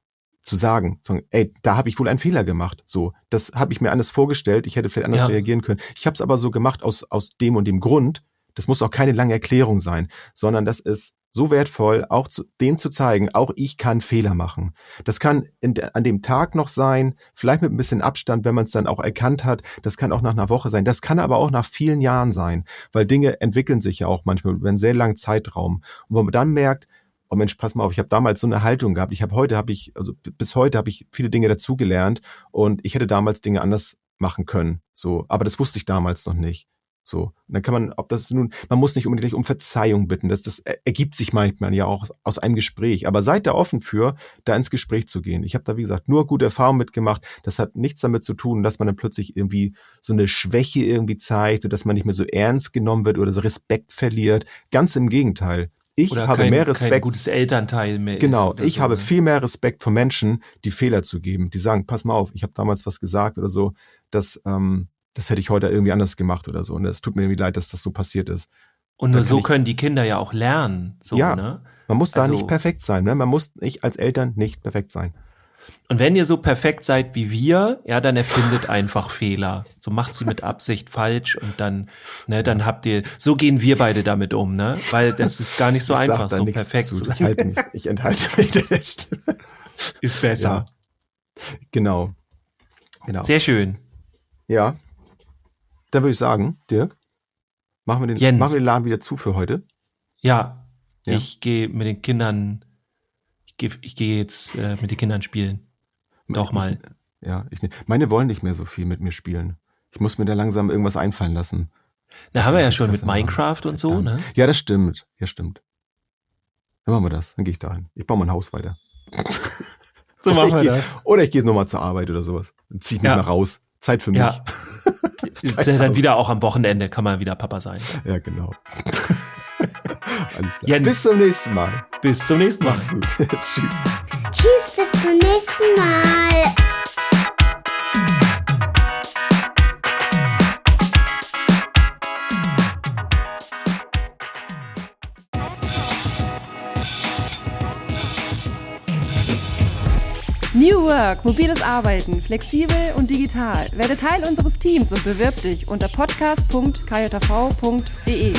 zu 0.45 0.55
sagen, 0.55 0.99
zu 1.01 1.13
sagen, 1.13 1.25
ey, 1.31 1.53
da 1.63 1.75
habe 1.75 1.89
ich 1.89 1.97
wohl 1.99 2.07
einen 2.07 2.19
Fehler 2.19 2.43
gemacht. 2.43 2.83
So, 2.85 3.13
das 3.29 3.51
habe 3.55 3.73
ich 3.73 3.81
mir 3.81 3.91
anders 3.91 4.11
vorgestellt. 4.11 4.67
Ich 4.67 4.75
hätte 4.75 4.89
vielleicht 4.89 5.07
anders 5.07 5.23
Ja. 5.23 5.27
reagieren 5.27 5.61
können. 5.61 5.81
Ich 5.97 6.05
habe 6.05 6.13
es 6.13 6.21
aber 6.21 6.37
so 6.37 6.51
gemacht 6.51 6.83
aus 6.83 7.03
aus 7.03 7.31
dem 7.37 7.55
und 7.55 7.65
dem 7.65 7.79
Grund. 7.79 8.23
Das 8.53 8.67
muss 8.67 8.81
auch 8.81 8.91
keine 8.91 9.11
lange 9.11 9.33
Erklärung 9.33 9.81
sein, 9.81 10.07
sondern 10.33 10.63
das 10.63 10.79
ist 10.79 11.13
so 11.31 11.51
wertvoll, 11.51 12.05
auch 12.07 12.29
zu, 12.29 12.45
denen 12.61 12.77
zu 12.77 12.89
zeigen, 12.89 13.33
auch 13.33 13.51
ich 13.57 13.75
kann 13.75 13.99
Fehler 13.99 14.33
machen. 14.33 14.73
Das 15.03 15.19
kann 15.19 15.47
in, 15.59 15.73
an 15.93 16.05
dem 16.05 16.21
Tag 16.21 16.55
noch 16.55 16.69
sein, 16.69 17.15
vielleicht 17.33 17.61
mit 17.61 17.73
ein 17.73 17.77
bisschen 17.77 18.01
Abstand, 18.01 18.45
wenn 18.45 18.55
man 18.55 18.63
es 18.63 18.71
dann 18.71 18.87
auch 18.87 19.01
erkannt 19.01 19.43
hat. 19.43 19.61
Das 19.81 19.97
kann 19.97 20.13
auch 20.13 20.21
nach 20.21 20.31
einer 20.31 20.47
Woche 20.47 20.69
sein. 20.69 20.85
Das 20.85 21.01
kann 21.01 21.19
aber 21.19 21.35
auch 21.35 21.51
nach 21.51 21.65
vielen 21.65 21.99
Jahren 21.99 22.31
sein, 22.31 22.63
weil 22.93 23.05
Dinge 23.05 23.41
entwickeln 23.41 23.81
sich 23.81 23.99
ja 23.99 24.07
auch 24.07 24.23
manchmal 24.23 24.53
über 24.53 24.69
einen 24.69 24.77
sehr 24.77 24.93
langen 24.93 25.17
Zeitraum. 25.17 25.83
Und 26.07 26.15
wenn 26.15 26.23
man 26.25 26.31
dann 26.31 26.51
merkt, 26.51 26.87
oh 27.29 27.35
Mensch, 27.35 27.55
pass 27.55 27.75
mal 27.75 27.83
auf, 27.83 27.91
ich 27.91 27.99
habe 27.99 28.09
damals 28.09 28.39
so 28.39 28.47
eine 28.47 28.63
Haltung 28.63 28.93
gehabt. 28.93 29.13
Ich 29.13 29.21
habe 29.21 29.35
heute 29.35 29.57
habe 29.57 29.71
ich, 29.71 29.91
also 29.95 30.13
bis 30.37 30.55
heute 30.55 30.77
habe 30.77 30.89
ich 30.89 31.07
viele 31.11 31.29
Dinge 31.29 31.47
dazugelernt 31.47 32.21
und 32.51 32.81
ich 32.83 32.95
hätte 32.95 33.07
damals 33.07 33.41
Dinge 33.41 33.61
anders 33.61 33.97
machen 34.17 34.45
können. 34.45 34.81
So, 34.93 35.25
aber 35.27 35.43
das 35.43 35.59
wusste 35.59 35.77
ich 35.77 35.85
damals 35.85 36.25
noch 36.25 36.33
nicht. 36.33 36.67
So, 37.07 37.25
und 37.25 37.33
dann 37.53 37.61
kann 37.61 37.73
man, 37.73 37.93
ob 37.93 38.09
das 38.09 38.31
nun, 38.31 38.51
man 38.67 38.79
muss 38.79 38.95
nicht 38.95 39.05
unbedingt 39.05 39.35
um 39.35 39.43
Verzeihung 39.43 40.07
bitten. 40.07 40.27
Das, 40.27 40.41
das 40.41 40.57
ergibt 40.85 41.13
sich 41.13 41.33
manchmal 41.33 41.71
ja 41.75 41.85
auch 41.85 42.01
aus, 42.01 42.11
aus 42.23 42.39
einem 42.39 42.55
Gespräch. 42.55 43.07
Aber 43.07 43.21
seid 43.21 43.45
da 43.45 43.53
offen 43.53 43.81
für, 43.81 44.15
da 44.43 44.55
ins 44.55 44.71
Gespräch 44.71 45.07
zu 45.07 45.21
gehen. 45.21 45.43
Ich 45.43 45.53
habe 45.53 45.63
da, 45.63 45.77
wie 45.77 45.83
gesagt, 45.83 46.09
nur 46.09 46.25
gute 46.25 46.45
Erfahrungen 46.45 46.79
mitgemacht. 46.79 47.23
Das 47.43 47.59
hat 47.59 47.75
nichts 47.75 48.01
damit 48.01 48.23
zu 48.23 48.33
tun, 48.33 48.63
dass 48.63 48.79
man 48.79 48.87
dann 48.87 48.95
plötzlich 48.95 49.37
irgendwie 49.37 49.75
so 50.01 50.13
eine 50.13 50.27
Schwäche 50.27 50.83
irgendwie 50.83 51.17
zeigt 51.17 51.63
oder 51.63 51.69
dass 51.69 51.85
man 51.85 51.93
nicht 51.93 52.05
mehr 52.05 52.13
so 52.15 52.23
ernst 52.23 52.73
genommen 52.73 53.05
wird 53.05 53.19
oder 53.19 53.33
so 53.33 53.41
Respekt 53.41 53.93
verliert. 53.93 54.45
Ganz 54.71 54.95
im 54.95 55.07
Gegenteil. 55.07 55.69
Ich 55.97 56.11
Oder 56.11 56.27
habe 56.27 56.41
kein, 56.43 56.49
mehr 56.49 56.67
Respekt. 56.67 56.91
kein 56.91 57.01
gutes 57.01 57.25
Elternteil 57.27 57.99
mehr. 57.99 58.17
Genau, 58.17 58.53
ich 58.61 58.75
so, 58.75 58.81
habe 58.81 58.95
ne? 58.95 58.99
viel 58.99 59.21
mehr 59.21 59.41
Respekt 59.41 59.81
vor 59.81 59.93
Menschen, 59.93 60.43
die 60.65 60.71
Fehler 60.71 61.03
zu 61.03 61.21
geben, 61.21 61.49
die 61.49 61.59
sagen, 61.59 61.85
pass 61.85 62.03
mal 62.03 62.13
auf, 62.15 62.31
ich 62.33 62.43
habe 62.43 62.51
damals 62.53 62.85
was 62.85 62.99
gesagt 62.99 63.37
oder 63.37 63.47
so, 63.47 63.73
das, 64.11 64.41
ähm, 64.45 64.89
das 65.13 65.29
hätte 65.29 65.39
ich 65.39 65.49
heute 65.49 65.67
irgendwie 65.69 65.93
anders 65.93 66.17
gemacht 66.17 66.49
oder 66.49 66.65
so. 66.65 66.75
Und 66.75 66.85
es 66.85 66.99
tut 66.99 67.15
mir 67.15 67.21
irgendwie 67.23 67.41
leid, 67.41 67.55
dass 67.55 67.69
das 67.69 67.81
so 67.81 67.91
passiert 67.91 68.27
ist. 68.27 68.49
Und 68.97 69.11
nur 69.11 69.23
so 69.23 69.37
ich- 69.37 69.43
können 69.45 69.63
die 69.63 69.77
Kinder 69.77 70.03
ja 70.03 70.17
auch 70.17 70.33
lernen. 70.33 70.97
So, 71.01 71.15
Ja. 71.15 71.35
ne? 71.35 71.61
Man 71.87 71.97
muss 71.97 72.11
da 72.11 72.23
Also- 72.23 72.33
nicht 72.33 72.47
perfekt 72.47 72.81
sein, 72.81 73.05
ne? 73.05 73.15
Man 73.15 73.29
muss 73.29 73.55
nicht 73.55 73.83
als 73.85 73.95
Eltern 73.95 74.33
nicht 74.35 74.61
perfekt 74.61 74.91
sein. 74.91 75.13
Und 75.87 75.99
wenn 75.99 76.15
ihr 76.15 76.25
so 76.25 76.37
perfekt 76.37 76.83
seid 76.83 77.13
wie 77.13 77.29
wir, 77.29 77.79
ja, 77.85 78.01
dann 78.01 78.17
erfindet 78.17 78.69
einfach 78.69 79.11
Fehler. 79.11 79.65
So 79.79 79.91
macht 79.91 80.15
sie 80.15 80.25
mit 80.25 80.43
Absicht 80.43 80.89
falsch 80.89 81.35
und 81.35 81.53
dann, 81.59 81.89
ne, 82.27 82.41
dann 82.41 82.65
habt 82.65 82.85
ihr, 82.87 83.03
so 83.19 83.35
gehen 83.35 83.61
wir 83.61 83.77
beide 83.77 84.03
damit 84.03 84.33
um, 84.33 84.53
ne? 84.53 84.79
Weil 84.91 85.13
das 85.13 85.39
ist 85.39 85.57
gar 85.57 85.71
nicht 85.71 85.85
so 85.85 85.93
ich 85.93 85.99
einfach, 85.99 86.29
so 86.29 86.43
perfekt 86.45 86.87
zu. 86.87 86.95
zu 87.03 87.11
Ich 87.11 87.21
halte 87.21 87.45
mich, 87.45 87.57
ich 87.73 87.87
enthalte 87.87 88.25
mich 88.41 88.51
der 88.51 88.81
Stimme. 88.81 89.37
Ist 90.01 90.21
besser. 90.21 90.65
Genau. 91.71 92.13
Genau. 93.05 93.23
Sehr 93.23 93.39
schön. 93.39 93.77
Ja. 94.47 94.75
Dann 95.91 96.03
würde 96.03 96.11
ich 96.11 96.17
sagen, 96.17 96.57
Dirk, 96.71 96.97
machen 97.85 98.01
wir 98.01 98.07
den, 98.07 98.17
Jens. 98.17 98.39
machen 98.39 98.53
wir 98.53 98.59
den 98.59 98.65
Laden 98.65 98.85
wieder 98.85 98.99
zu 98.99 99.17
für 99.17 99.35
heute. 99.35 99.63
Ja, 100.21 100.65
Ja. 101.05 101.15
ich 101.15 101.39
gehe 101.41 101.69
mit 101.69 101.85
den 101.85 102.01
Kindern, 102.01 102.65
ich 103.55 103.57
gehe 103.57 103.71
ich 103.81 103.95
geh 103.95 104.17
jetzt 104.17 104.55
äh, 104.55 104.75
mit 104.81 104.91
den 104.91 104.97
Kindern 104.97 105.21
spielen. 105.21 105.67
Doch 106.27 106.49
Ich- 106.49 106.53
mal. 106.53 106.79
Ja, 107.21 107.45
ich, 107.49 107.59
meine 107.87 108.09
wollen 108.11 108.27
nicht 108.27 108.43
mehr 108.43 108.53
so 108.53 108.65
viel 108.65 108.85
mit 108.85 108.99
mir 108.99 109.11
spielen. 109.11 109.57
Ich 109.91 109.99
muss 109.99 110.17
mir 110.19 110.25
da 110.25 110.33
langsam 110.33 110.69
irgendwas 110.69 110.95
einfallen 110.97 111.33
lassen. 111.33 111.71
Da 112.33 112.43
haben 112.45 112.53
wir 112.53 112.61
ja 112.61 112.71
schon 112.71 112.91
mit. 112.91 113.03
Minecraft 113.05 113.61
und 113.65 113.79
so, 113.79 113.99
ne? 114.01 114.19
Ja, 114.35 114.45
das 114.45 114.57
stimmt. 114.57 115.07
Ja, 115.19 115.25
stimmt. 115.25 115.61
Dann 116.85 116.93
machen 116.93 117.05
wir 117.05 117.09
das. 117.09 117.33
Dann 117.35 117.45
gehe 117.45 117.51
ich 117.53 117.59
dahin. 117.59 117.87
Ich 117.95 118.05
baue 118.05 118.17
mein 118.19 118.31
Haus 118.31 118.53
weiter. 118.53 118.77
So 120.21 120.31
Oder 120.31 120.39
machen 120.39 120.47
ich 120.49 120.53
wir 120.55 120.61
geh- 120.71 120.77
das. 120.77 120.97
Oder 121.03 121.21
ich 121.23 121.29
gehe 121.29 121.43
nochmal 121.43 121.67
zur 121.67 121.81
Arbeit 121.81 122.09
oder 122.09 122.23
sowas. 122.23 122.55
Dann 122.69 122.81
zieh 122.81 122.95
ich 122.95 123.01
mich 123.03 123.09
Ja. 123.09 123.15
mal 123.17 123.21
raus. 123.21 123.61
Zeit 123.79 124.01
für 124.01 124.09
mich. 124.09 124.17
Ja. 124.21 124.43
Ist 125.43 125.67
ja 125.67 125.77
dann 125.77 125.95
wieder 125.95 126.15
auch 126.15 126.29
am 126.29 126.41
Wochenende, 126.41 126.89
kann 126.89 127.03
man 127.03 127.19
wieder 127.19 127.35
Papa 127.35 127.59
sein. 127.59 127.79
Ja, 128.05 128.17
genau. 128.17 128.51
Alles 130.37 130.59
klar. 130.59 130.69
Jens. 130.69 130.87
Bis 130.87 131.01
zum 131.03 131.17
nächsten 131.19 131.53
Mal. 131.53 131.85
Bis 132.01 132.27
zum 132.27 132.37
nächsten 132.37 132.63
Mal. 132.65 132.75
Macht's 132.75 132.89
gut. 132.89 133.07
Tschüss. 133.17 133.73
Tschüss, 134.31 134.71
bis 134.75 134.91
zum 135.01 135.17
nächsten 135.17 135.75
Mal. 135.77 136.53
New 150.53 150.83
Work, 150.83 151.25
mobiles 151.25 151.61
Arbeiten, 151.61 152.21
flexibel 152.21 152.93
und 152.95 153.09
digital. 153.09 153.67
Werde 153.75 153.97
Teil 153.97 154.23
unseres 154.23 154.57
Teams 154.57 154.91
und 154.93 155.03
bewirb 155.03 155.41
dich 155.41 155.67
unter 155.67 155.89
podcast.kjv.de. 155.89 158.33